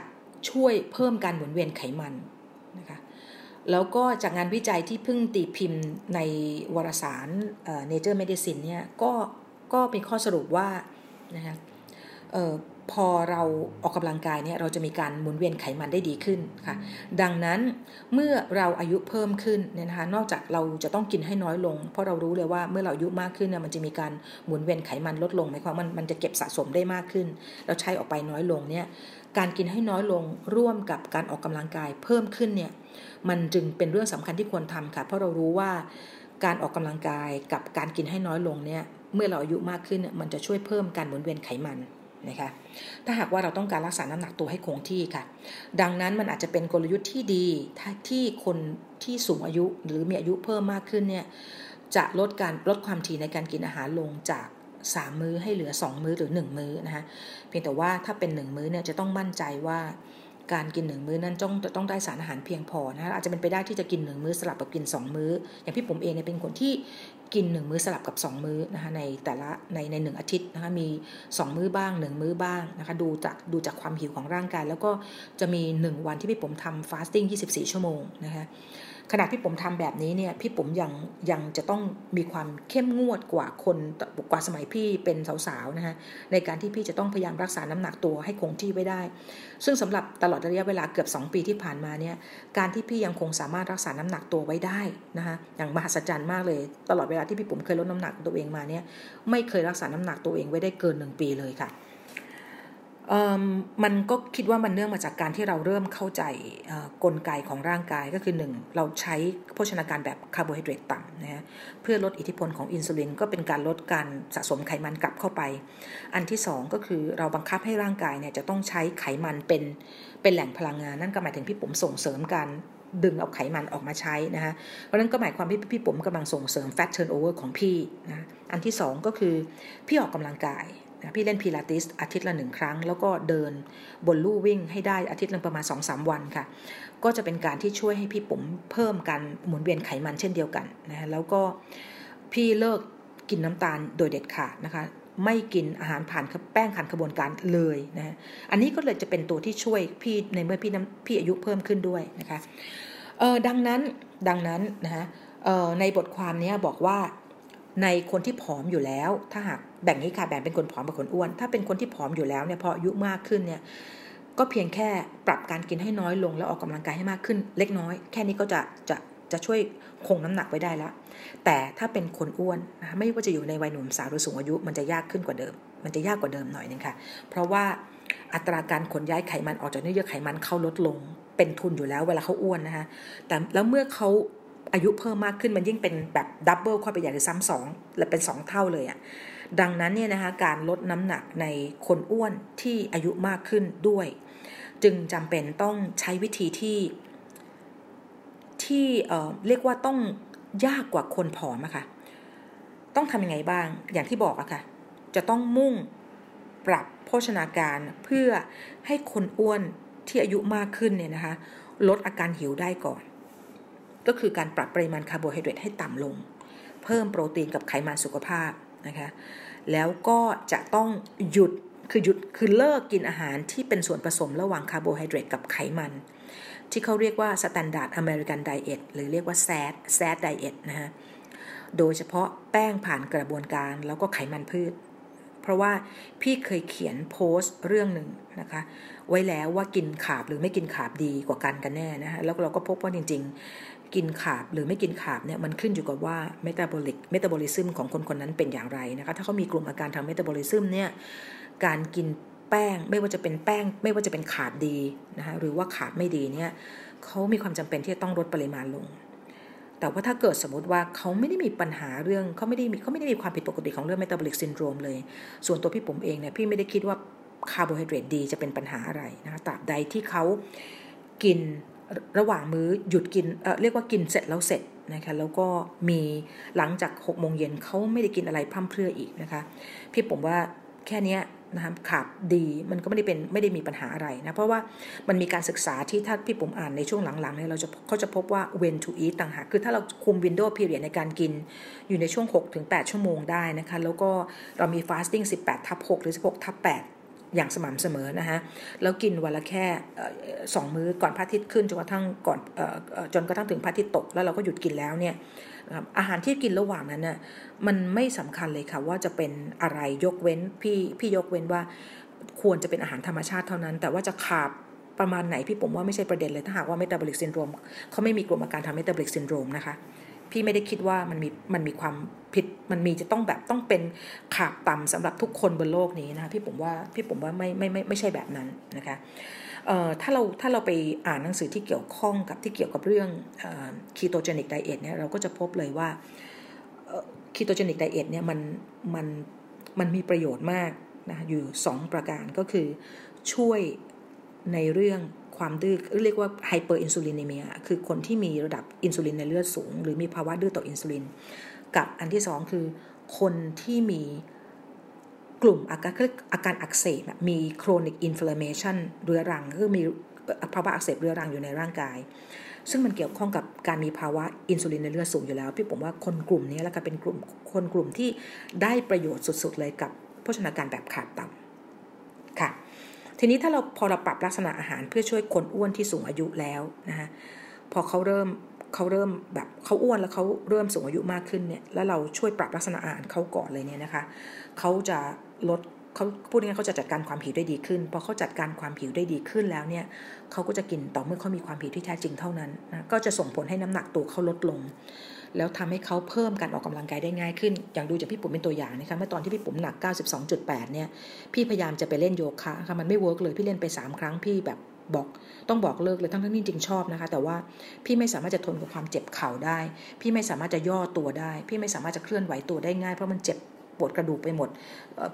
[0.49, 2.13] ช่วยเพิ่มการหมุนเวียนไขมัน
[2.77, 2.97] นะคะ
[3.71, 5.83] แล้วก็จากงานวิจัยที่เพิ่งตีพิมพ์
[6.15, 6.19] ใน
[6.75, 7.27] วารสาร
[7.91, 9.12] Nature Medicine เนี่ยก็
[9.73, 10.69] ก็มีข้อสรุปว่า
[11.36, 11.55] นะคะ
[12.91, 13.41] พอเรา
[13.83, 16.75] ออกกำลังกายเนี่ยเราจะมีการหมุนเวียนไขมันได้ดีขึ้นค่ะ
[17.21, 17.59] ดังนั้น
[18.13, 24.11] เมื่อเราอายุเพิ่มขึ้นเนี่ยนะคะนอกจากเราจะต้องกินให้น้อยลง เพราะเรารู้เลยว่าเมื่อเราอายุมากขึ้นเนี่ยมันจะมีการ
[24.45, 27.27] หมุนเวียนไขมันลดลงหมายความมันมันจะเก็บสะสมได้มากขึ้น
[27.65, 28.85] เราใช้ออกไปน้อยลงเนี่ย
[29.37, 30.23] การกินให้น้อยลง
[30.55, 32.71] ร่วมกับการออกกำลังกายเพิ่มขึ้นเนี่ย
[33.29, 35.71] มันจึงเป็นเรื่องสำคัญที่ควรทำค่ะ เพราะเรารู้ว่า
[36.45, 38.83] การออกกำลังกายกับการกินให้น้อยลงเนี่ย
[39.15, 41.77] เมื่อเราอายุมากขึ้นเนี่ยมันจะช่วยเพิ่มการหมุนเวียนไขมัน
[42.29, 42.49] นะคะ
[43.05, 45.23] ถ้าหากว่าเราต้องการรักษาน้ำหนักตัวให้คงที่ค่ะ
[45.81, 47.45] ดังนั้นมันอาจจะเป็นกลยุทธ์ที่ดี
[48.09, 48.57] ที่คน
[49.03, 51.25] ที่สูงอายุหรือมีอายุเพิ่มมากขึ้นเนี่ย
[51.95, 54.47] จะลดการลดความถี่ในการกินอาหารลงจาก
[54.83, 57.03] 3มื้อให้เหลือ2มื้อหรือ1มื้อนะคะ
[57.47, 59.79] เพียงแต่ว่าถ้าเป็น1มื้อเนี่ยจะต้องมั่นใจว่า
[60.53, 66.73] การกินหนึ่งมื้อนั้นต้องต้องได้สารอาหารเพียงพอนะอาจจะเป็นไปได้ที่จะกินหนึ่งมื้อสลับกับกิน 2 มื้อ อย่างพี่ผมเองเนี่ยเป็นคนที่
[67.34, 70.88] กิน 1 มื้อสลับกับ 2 มื้อนะคะในแต่ละในในหนึ่งอาทิตย์นะคะมี
[71.21, 74.91] 2 มื้อบ้าง 1 มื้อบ้างนะคะดูจากดูจากความหิวของร่างกาย แล้วก็
[75.39, 78.45] จะมี 1 วันที่พี่ผมทำฟาสติ้ง24 ชั่วโมงนะคะ
[79.11, 80.91] ขณะพี่ผมทำแบบนี้เนี่ยพี่ผมยัง
[81.31, 81.81] ยังจะต้อง
[82.17, 83.77] มีความเข้มงวดกว่าคน
[84.31, 85.95] กว่าสมัยพี่เป็นสาวๆนะฮะ
[86.31, 89.01] ในการที่พี่จะต้องพยายามรักษาน้ำหนักตัวให้คงที่ไว้ได้
[89.65, 92.15] ซึ่งสำหรับตลอดระยะเวลาเกือบ 2 ปีที่ผ่านมาเนี่ย
[92.57, 94.81] การที่พี่ยังคงสามารถรักษาน้ำหนักตัวไว้ได้
[95.17, 98.83] นะคะอย่างมหัศจรรย์มากเลย ตลอดเวลาที่พี่ผมเคยลดน้ำหนักตัวเองมาเนี่ย
[99.29, 101.69] ไม่เคยรักษาน้ำหนักตัวเองไว้ได้เกิน 1 ปีเลยค่ะ
[103.83, 106.23] มันก็คิดว่ามันเนื่องมาจากการที่เราเริ่มเข้าใจ
[107.03, 109.15] กลไกของร่างกายก็คือ 1 เราใช้
[109.53, 111.43] โภชนาการแบบคาร์โบไฮเดรตต่ำนะฮะ
[111.81, 115.41] เพื่อลดอิทธิพลของอินซูลินก็เป็นการลดการสะสมไขมันกลับเข้าไป
[116.13, 119.63] อันที่ 2 ก็คือเราบังคับให้ร่างกายเนี่ยจะต้องใช้ไขมันเป็น
[120.21, 122.49] เป็นแหล่งพลังงาน นั่นก็หมายถึงพี่ปุ๋มส่งเสริมการ
[123.03, 124.53] ดึงเอาไขมันออกมาใช้นะฮะ
[124.85, 127.77] เพราะนั้นก็หมายความที่พี่ปุ๋มกำลังส่งเสริม fat turnover ของพี่
[128.11, 129.33] นะอันที่ 2 ก็คือ
[129.87, 130.65] พี่ออกกำลังกาย
[131.03, 133.51] นะพี่เล่นพิลาติสอาทิตย์ละหนึ่งครั้ง แล้วก็เดิน
[134.07, 136.45] บนลู่วิ่งให้ได้อาทิตย์ละประมาณ2อสวันค่ะ
[137.03, 141.41] ก็จะเป็นการที่ช่วยให้พี่ผมเพิ่มการหมุนเวียนไขมันเช่นเดียวกันนะแล้วก็
[142.33, 142.79] พี่เลิก
[143.29, 144.83] กินน้ำตาลโดยเด็ดขาดนะคะ
[145.25, 148.15] ไม่กินอาหารผ่านแป้งผ่านกระบวนการเลยนะ
[148.51, 152.39] อันนี้ก็เลยจะเป็นตัวที่ช่วยพี่ในเมื่อพี่น้ำพี่อายุเพิ่มขึ้นด้วยนะคะ
[153.19, 153.81] เออดังนั้น
[154.29, 155.05] ดังนั้นนะฮะ
[155.79, 156.97] ในบทความนี้บอกว่า
[157.83, 163.61] ในคนที่ผอมอยู่แล้ว ถ้าหาก แบ่งนี้ค่ะแบ่งเป็นคนผอมกับคนอ้วน ถ้าเป็นคนที่ผอมอยู่แล้วเนี่ยพออายุมากขึ้นเนี่ย
[164.37, 164.89] ก็เพียงแค่
[165.27, 168.97] ปรับการกินให้น้อยลง แล้วออกกำลังกายให้มากขึ้น เล็กน้อย แค่นี้ก็จะจะ
[169.31, 169.59] จะช่วย
[170.07, 170.89] คงน้ำหนักไว้ได้และ
[171.45, 176.93] แต่ถ้าเป็นคนอ้วนนะไม่ว่าจะอยู่ในวัยหนุ่มสาวหรือสูงอายุ มันจะยากขึ้นกว่าเดิม มันจะยากกว่าเดิมหน่อยนึงค่ะ
[177.29, 177.63] เพราะว่า
[178.33, 180.97] อัตราการขนย้ายไขมันออกจากเนื้อเยื่อไขมันเขาลดลง
[181.37, 182.85] เป็นทุนอยู่แล้วเวลาเขาอ้วนนะคะ
[183.27, 184.09] แต่แล้วเมื่อเขา
[184.73, 187.65] อายุเพิ่มมากขึ้นมันยิ่งเป็นแบบดับเบิลเข้าไปใหญ่หรือซ้ำสอง
[187.95, 188.97] หรือเป็นสองเท่าเลยอะ่ะ
[189.59, 191.45] ดังนั้นเนี่ยนะคะการลดน้ำหนักใน
[191.87, 194.07] คนอ้วนที่อายุมากขึ้นด้วย
[194.83, 196.79] จึงจำเป็นต้องใช้วิธีที่
[198.63, 199.99] ที่เเรียกว่าต้อง
[200.65, 201.83] ยากกว่าคนผอมอะค่ะ
[202.95, 204.61] ต้องทำยังไงบ้างอย่างที่บอกอะค่ะ
[205.15, 205.73] จะต้องมุ่ง
[206.67, 208.27] ปรับโภชนาการเพื่อ
[208.87, 209.61] ให้คนอ้วน
[210.07, 211.33] ที่อายุมากขึ้นเนี่ยนะคะ
[211.87, 213.01] ลดอาการหิวได้ก่อน
[214.07, 216.15] ก็คือการปรับปริมาณคาร์โบไฮเดรตให้ต่ำลง
[216.83, 218.51] เพิ่มโปรตีนกับไขมันสุขภาพ
[218.87, 219.09] นะคะ
[219.71, 220.19] แล้วก็
[220.51, 220.89] จะต้อง
[221.31, 221.51] หยุด
[221.91, 225.91] คือหยุดคือเลิกกินอาหารที่เป็นส่วนผสมระหว่างคาร์โบไฮเดรตกับไขมัน
[226.71, 230.89] ที่เขาเรียกว่า Standard American Diet หรือเรียกว่า SAD SAD Diet นะฮะ
[231.77, 234.73] โดยเฉพาะแป้งผ่านกระบวนการแล้วก็ไขมันพืช
[235.41, 235.71] เพราะว่า
[236.21, 238.07] พี่เคยเขียนโพสต์เรื่องหนึ่ง
[238.39, 238.61] นะคะ
[239.09, 243.21] ไว้แล้วว่ากิน carb หรือไม่กิน carb ดีกว่ากันกันแน่นะคะแล้วเราก็พบว่าจริง
[243.57, 250.89] ๆ กิน carb หรือไม่กิน carb เนี่ยมันขึ้นอยู่กับว่า metabolic metabolism ของคนคนนั้นเป็นอย่างไรนะคะถ้าเขามีกลุ่มอาการทาง metabolism เนี่ย
[251.65, 252.08] การกิน
[252.49, 254.77] แป้งไม่ว่าจะเป็นแป้ง ไม่ว่าจะเป็น carb ดี
[255.17, 256.51] นะคะหรือว่า carb ไม่ดีเนี่ย
[257.06, 258.86] เขามีความจำเป็นที่จะต้องลดปริมาณลง
[259.79, 264.97] แต่ว่าถ้าเกิดสมมติว่าเขาไม่ได้มีปัญหาเรื่องเขาไม่ได้มีเขาไม่ได้มีความผิดปกติของเรื่อง metabolic syndrome เลย
[265.47, 266.95] ส่วนตัวพี่ผมเองเนี่ยพี่ไม่ได้คิดว่า
[267.51, 270.23] คาร์โบไฮเดรตดีจะเป็นปัญหาอะไรนะคะตราบใดที่เขา
[271.23, 271.39] กิน
[272.19, 274.62] ระหว่างมื้อหยุดกินเเรียกว่ากินเสร็จแล้วเสร็จ
[274.93, 275.47] นะคะแล้วก็
[275.89, 276.01] มี
[276.58, 279.41] หลังจาก6โมงเย็นเขาไม่ได้กินอะไรพร่ำเพรื่ออีกนะคะ
[279.93, 280.38] พี่ผมว่า
[280.88, 281.17] แค่นี้
[281.56, 284.60] นะครับขาบดีมันก็ไม่ได้เป็นไม่ได้มีปัญหาอะไรนะ เพราะว่า
[285.08, 291.32] มันมีการศึกษาที่ถ้าพี่ผมอ่านในช่วงหลังๆเนี่ยเราจะเขาจะพบว่า when to eat ต่างหากคือถ้าเราคุม window period ในการกิน
[291.88, 292.25] อยู่ในช่วง
[292.58, 294.10] 6-8 ชั่วโมงได้นะคะ แล้วก็
[294.58, 296.92] เรามี fasting 18 ทับ 6 หรือ 16 ทับ 8
[297.35, 298.37] อย่างสม่ำเสมอนะฮะ
[298.81, 299.65] แล้วกินวันละแค่
[300.55, 302.39] สองมื้อก่อนพระอาทิตย์ขึ้นจนกระทั่งก่อน
[303.13, 305.15] จนกระทั่งถึงพระอาทิตย์ตกแล้วเราก็หยุดกินแล้วเนี่ย
[305.97, 307.17] อาหารที่กินระหว่างนั้นน่ะ
[307.67, 311.61] มันไม่สำคัญเลยค่ะว่าจะเป็นอะไรยกเว้นพี่พี่ยกเว้นว่า
[312.41, 314.49] ควรจะเป็นอาหารธรรมชาติเท่านั้น แต่ว่าจะขาด
[314.99, 317.49] ประมาณไหนพี่ผมว่าไม่ใช่ประเด็นเลยถ้าหากว่าเมตาบอลิกซินโดรม
[317.91, 319.73] เขาไม่มีกลุ่มอาการทาง metabolic syndrome นะคะ
[320.33, 321.95] พี่ไม่ได้คิดว่ามันมีมันมีความ
[322.33, 323.81] ผิดมันมีจะต้องแบบต้องเป็น
[324.36, 328.95] carb ต่ำสำหรับทุกคนบนโลกนี้นะคะพี่ปุ๋มว่าพี่ปุ๋มว่าไม่ไม่ไม่ไม่ใช่แบบนั้นนะคะ
[329.67, 330.71] เอ่อถ้าเราถ้าเราไป
[331.07, 333.09] อ่านหนังสือที่เกี่ยวข้องกับที่เกี่ยวกับเรื่อง
[333.97, 335.89] ketogenic diet เนี่ยเราก็จะพบเลยว่า
[337.36, 338.39] ketogenic diet เนี่ยมัน
[338.95, 339.07] มัน
[339.79, 340.71] มันมีประโยชน์มาก
[341.11, 342.67] นะอยู่ 2 ประการก็คือ
[343.33, 343.59] ช่วย
[344.53, 344.99] ในเรื่อง
[345.37, 351.03] ความดื้อเรียกว่า hyperinsulinemia คือคนที่มีระดับอินซูลินในเลือดสูง หรือมีภาวะดื้อต่ออินซูลิน
[351.75, 352.65] กับอันที่สองคือ
[353.19, 354.01] คนที่มี
[355.43, 355.93] กลุ่มอาการ
[356.33, 359.81] อาการอักเสบมี chronic inflammation เรื้อรังคือมี
[360.53, 361.97] ภาวะอักเสบเรื้อรังอยู่ในร่างกาย
[362.69, 367.17] ซึ่งมันเกี่ยวข้องกับการมีภาวะอินซูลินในเลือดสูงอยู่แล้ว พี่ปุ๋มว่าคนกลุ่มนี้แล้วก็เป็นกลุ่ม
[367.53, 368.09] คนกลุ่มที่
[368.61, 369.91] ได้ประโยชน์สุดๆเลยกับ
[370.21, 372.49] โภชนาการแบบขาดต่ำค่ะ
[373.25, 377.07] ทีนี้ถ้าเราพอเราปรับลักษณะอาหารเพื่อช่วยคนอ้วนที่สูงอายุแล้วนะคะ
[377.73, 378.27] พอเขาเริ่ม
[378.75, 384.03] เขาเริ่มแบบเขาอ้วนแล้วเขาเริ่มสูงอายุมากขึ้นเนี่ยแล้วเราช่วยปรับลักษณะอาหารเขาก่อนเลยเนี่ยนะคะ
[384.59, 384.97] เขาจะ
[385.49, 385.59] ลด
[385.95, 389.86] เขาพูดง่ายๆเขาจะจัดการความผิวได้ดีขึ้นพอเขาจัดการความผิวได้ดีขึ้นแล้วเนี่ย
[390.31, 394.59] เขาก็จะกินต่อเมื่อเขามีความผิวที่แท้จริงเท่านั้นนะก็จะส่งผลให้น้ำหนักตัวเขาลดลง
[395.37, 399.75] แล้วทำให้เขาเพิ่มการออกกำลังกายได้ง่ายขึ้น อย่างดูจากพี่ปุ๋มเป็นตัวอย่างนะคะเมื่อตอนที่พี่ปุ๋มหนัก
[400.23, 400.87] 92.8 เนี่ย
[401.33, 404.59] พี่พยายามจะไปเล่นโยคะค่ะมันไม่ work เลย พี่เล่นไป 3 ครั้งพี่แบบ
[404.95, 405.07] บอก
[405.49, 407.35] ต้องบอกเลิกเลยทั้งทั้งที่จริงชอบนะคะ แต่ว่า
[407.85, 409.59] พี่ไม่สามารถจะทนกับความเจ็บเข่าได้
[410.01, 413.37] พี่ไม่สามารถจะย่อตัวได้ พี่ไม่สามารถจะเคลื่อนไหวตัวได้ง่ายเพราะมันเจ็บ
[413.77, 414.49] ปวดกระดูกไปหมด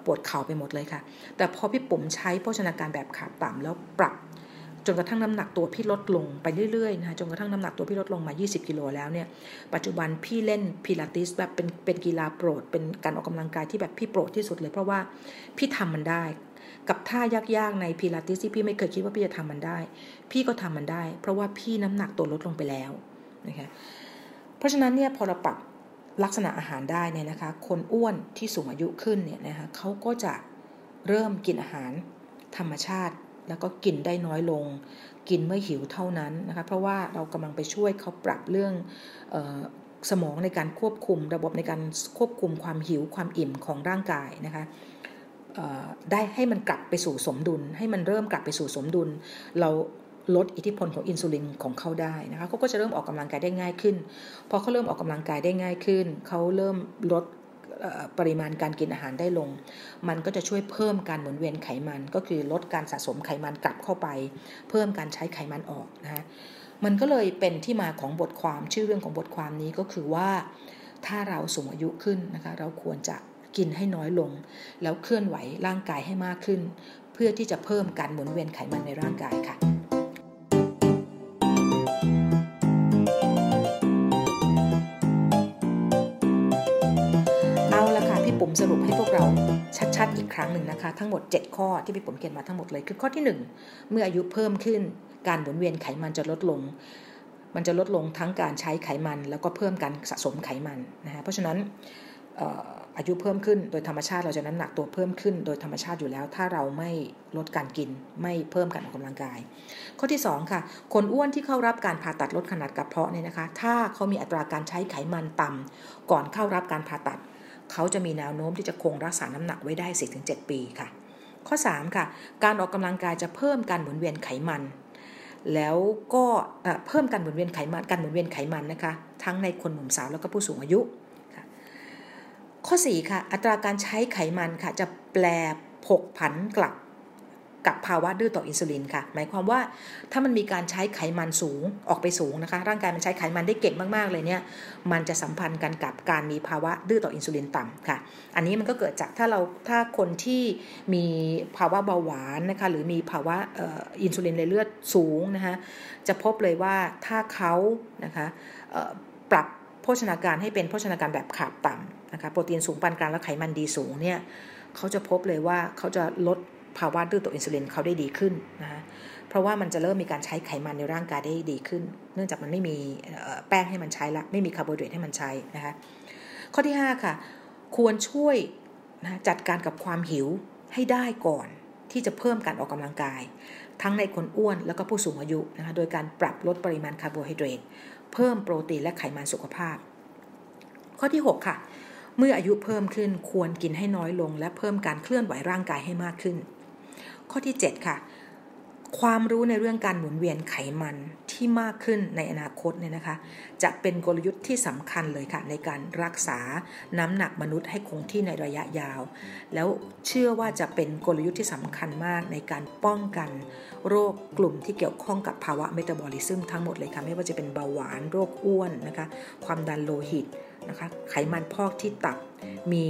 [0.06, 1.00] ปวดเข่าไปหมดเลยค่ะ
[1.38, 4.16] แต่พอพี่ปุ๋มใช้โภชนาการแบบขาต่ำแล้วปรับ
[4.90, 9.28] จนกระทั่งน้ำหนักตัวพี่ลดลงไปเรื่อยๆนะจนกระทั่งน้ำหนักตัวพี่ลดลงมา 20 กิโลแล้วเนี่ย
[9.74, 15.00] ปัจจุบันพี่เล่นพิลาติสแบบเป็นเป็นกีฬาโปรด เป็นการออกกำลังกายที่แบบพี่โปรดที่สุดเลย เพราะว่า
[15.58, 16.24] พี่ทำมันได้
[16.90, 17.22] กับท่า
[17.58, 19.78] ยากๆในพิลาติสที่พี่ไม่เคยคิดว่าพี่จะทำมันได้
[20.32, 22.92] พี่ก็ทำมันได้ เพราะว่าพี่น้ำหนักตัวลดลงไปแล้ว
[23.48, 23.68] นะคะ
[24.58, 25.58] เพราะฉะนั้นเนี่ยพอเราปรับ
[26.24, 30.34] ลักษณะอาหารได้เนี่ยนะคะ คนอ้วนที่สูงอายุขึ้นเนี่ยนะคะเขาก็จะ
[31.08, 31.92] เริ่มกินอาหาร
[32.58, 33.16] ธรรมชาติ
[33.50, 34.66] แล้วก็กินได้น้อยลง
[35.30, 38.74] กินเมื่อหิวเท่านั้นนะคะเพราะว่าเรากำลังไปช่วยเขาปรับเรื่อง
[39.34, 39.62] ออ
[40.12, 41.82] สมองในการควบคุมระบบในการ
[42.18, 44.64] ควบคุมความหิวความอิ่มของร่างกายนะคะ
[46.12, 49.10] ได้ให้มันกลับไปสู่สมดุล ให้มันเริ่มกลับไปสู่สมดุล
[49.60, 49.70] เรา
[50.36, 53.96] ลดอิทธิพลของอินซูลินของเขาได้นะคะเขาก็จะเริ่มออกกำลังกายได้ง่ายขึ้น
[54.50, 56.78] พอเขาเริ่มออกกำลังกายได้ง่ายขึ้น เขาเริ่ม
[57.12, 57.24] ลด
[58.20, 59.50] ปริมาณการกินอาหารได้ลง
[60.08, 64.08] มันก็จะช่วยเพิ่มการหมุนเวียนไขมัน ก็คือลดการสะสมไขมันกลับเข้าไป
[64.70, 66.24] เพิ่มการใช้ไขมันออกนะะ
[66.86, 70.30] มันก็เลยเป็นที่มาของบทความชื่อเรื่องของบทความนี้ก็คือว่า
[71.06, 73.16] ถ้าเราสูงอายุขึ้นนะคะเราควรจะ
[73.58, 74.32] กินให้น้อยลง
[74.82, 76.62] แล้วเคลื่อนไหวร่างกายให้มากขึ้น
[77.14, 79.79] เพื่อที่จะเพิ่มการหมุนเวียนไขมันในร่างกายค่ะ
[88.50, 89.26] ผมสรุปให้พวกเรา
[89.98, 93.24] ชัดๆอีกครั้งหนึ่งนะคะ ทั้งหมด 7 ข้อที่พี่ผมเขียนมาทั้งหมดเลยคือข้อที่
[93.58, 94.82] 1 เมื่ออายุเพิ่มขึ้น
[95.28, 96.62] การหมุนเวียนไขมันจะลดลง
[97.56, 101.58] มันจะลดลงทั้งการใช้ไขมัน แล้วก็เพิ่มการสะสมไขมันนะฮะเพราะฉะนั้น
[102.98, 106.92] อายุเพิ่มขึ้นโดยธรรมชาติเราจะน้ำหนักตัวเพิ่มขึ้น โดยธรรมชาติอยู่แล้ว ถ้าเราไม่
[107.38, 107.90] ลดการกิน
[108.22, 109.40] ไม่เพิ่มการออกกำลังกาย
[110.00, 110.62] ข้อที่ 2 ค่ะ
[110.94, 117.20] คนอ้วนที่เข้ารับการผ่าตัดลดขนาดกระเพาะเนี่ยนะคะ ถ้าเขามีอัตราการใช้ไขมันต่ำก่อนเข้ารับการผ่าตัด
[117.72, 119.88] เขาจะมีแนวโน้มที่จะคงรักษาน้ำหนักไว้ได้
[120.20, 120.88] 4-7 ปีค่ะ
[121.48, 122.06] ข้อ 3 ค่ะ
[122.44, 124.62] การออกกำลังกายจะเพิ่มการหมุนเวียนไขมัน
[125.54, 125.78] แล้ว
[126.14, 126.26] ก็
[126.88, 130.80] เพิ่มการหมุนเวียนไขมันการหมุนเวียนไขมันนะคะ ทั้งในคนหนุ่มสาวแล้วก็ผู้สูงอายุ
[132.68, 135.26] ข้อ 4 ค่ะ อัตราการใช้ไขมันค่ะจะแปล
[135.86, 136.74] ผกผันกลับ
[137.68, 139.60] กับภาวะดื้อต่ออินซูลินค่ะ หมายความว่า
[140.12, 144.42] ถ้ามันมีการใช้ไขมันสูงออกไปสูงนะคะ ร่างกายมันใช้ไขมันได้เก่งมากๆเลยเนี่ย
[144.92, 147.98] มันจะสัมพันธ์กันกับการมีภาวะดื้อต่ออินซูลินต่ำค่ะ
[148.36, 150.44] อันนี้มันก็เกิดจากถ้าเราถ้าคนที่
[150.94, 151.06] มี
[151.58, 153.36] ภาวะเบาหวานนะคะหรือมีภาวะ
[154.04, 155.56] อินซูลินในเลือดสูงนะคะ
[156.08, 157.54] จะพบเลยว่าถ้าเขา
[158.06, 158.28] นะคะ
[159.32, 159.48] ปรับ
[159.82, 164.20] โภชนาการให้เป็นโภชนาการแบบขาดต่ำนะคะโปรตีนสูงปานกลางและไขมันดีสูงเนี่ย
[164.76, 166.40] เขาจะพบเลยว่าเขาจะลด
[166.80, 168.82] ภาวะดื้อต่ออินซูลินเขาได้ดีขึ้นนะคะ
[169.30, 171.84] เพราะว่ามันจะเริ่มมีการใช้ไขมันในร่างกายได้ดีขึ้น
[172.16, 172.76] เนื่องจากมันไม่มี
[173.50, 175.74] แป้งให้มันใช้ละไม่มีคาร์โบไฮเดรตให้มันใช้นะคะ
[176.54, 177.14] ข้อที่ 5 ค่ะ
[177.78, 178.38] ควรช่วย
[179.04, 180.28] นะจัดการกับความหิว
[180.74, 181.48] ให้ได้ก่อน
[181.92, 183.22] ที่จะเพิ่มการออกกำลังกาย
[183.82, 187.60] ทั้งในคนอ้วนแล้วก็ผู้สูงอายุนะคะโดยการปรับลดปริมาณคาร์โบไฮเดรต
[188.14, 189.78] เพิ่มโปรตีนและไขมันสุขภาพ
[191.00, 191.58] ข้อที่ 6 ค่ะ
[192.18, 196.38] เมื่ออายุเพิ่มขึ้นควรกินให้น้อยลง และเพิ่มการเคลื่อนไหวร่างกายให้มากขึ้น
[197.32, 197.98] ข้อที่ 7 ค่ะ
[199.00, 200.96] ความรู้ในเรื่องการหมุนเวียนไขมัน
[201.32, 203.16] ที่มากขึ้นในอนาคตเนี่ยนะคะ
[203.64, 206.40] จะเป็นกลยุทธ์ที่สำคัญเลยค่ะ ในการรักษา
[207.00, 209.02] น้ำหนักมนุษย์ให้คงที่ในระยะยาว
[209.54, 209.68] แล้ว
[210.08, 213.30] เชื่อว่าจะเป็นกลยุทธ์ที่สำคัญมากในการป้องกัน
[213.88, 219.06] โรคกลุ่มที่เกี่ยวข้องกับภาวะเมตาบอลิซึมทั้งหมดเลยค่ะ ไม่ว่าจะเป็นเบาหวานโรคอ้วนนะคะ
[219.46, 220.26] ความดันโลหิต
[220.70, 222.18] นะคะ ไขมันพอกที่ตับ
[222.72, 222.86] มี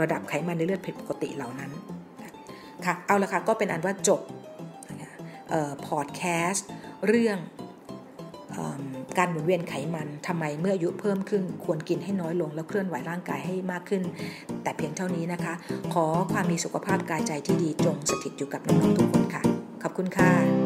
[0.00, 1.72] ระดับไขมันในเลือดผิดปกติเหล่านั้น
[2.84, 4.20] ค่ะ เอาละค่ะ ก็เป็นอันว่าจบ
[5.86, 6.66] พอดแคสต์
[7.08, 7.38] เรื่อง
[9.18, 14.02] การหมุนเวียนไขมันทำไมเมื่ออายุเพิ่มขึ้นควรกินให้น้อยลง แล้วเคลื่อนไหวร่างกายให้มากขึ้น
[14.62, 15.54] แต่เพียงเท่านี้นะคะ
[15.94, 19.42] ขอความมีสุขภาพกายใจที่ดีจงสถิตอยู่กับน้องๆทุกคนค่ะ
[19.82, 20.65] ขอบคุณค่ะ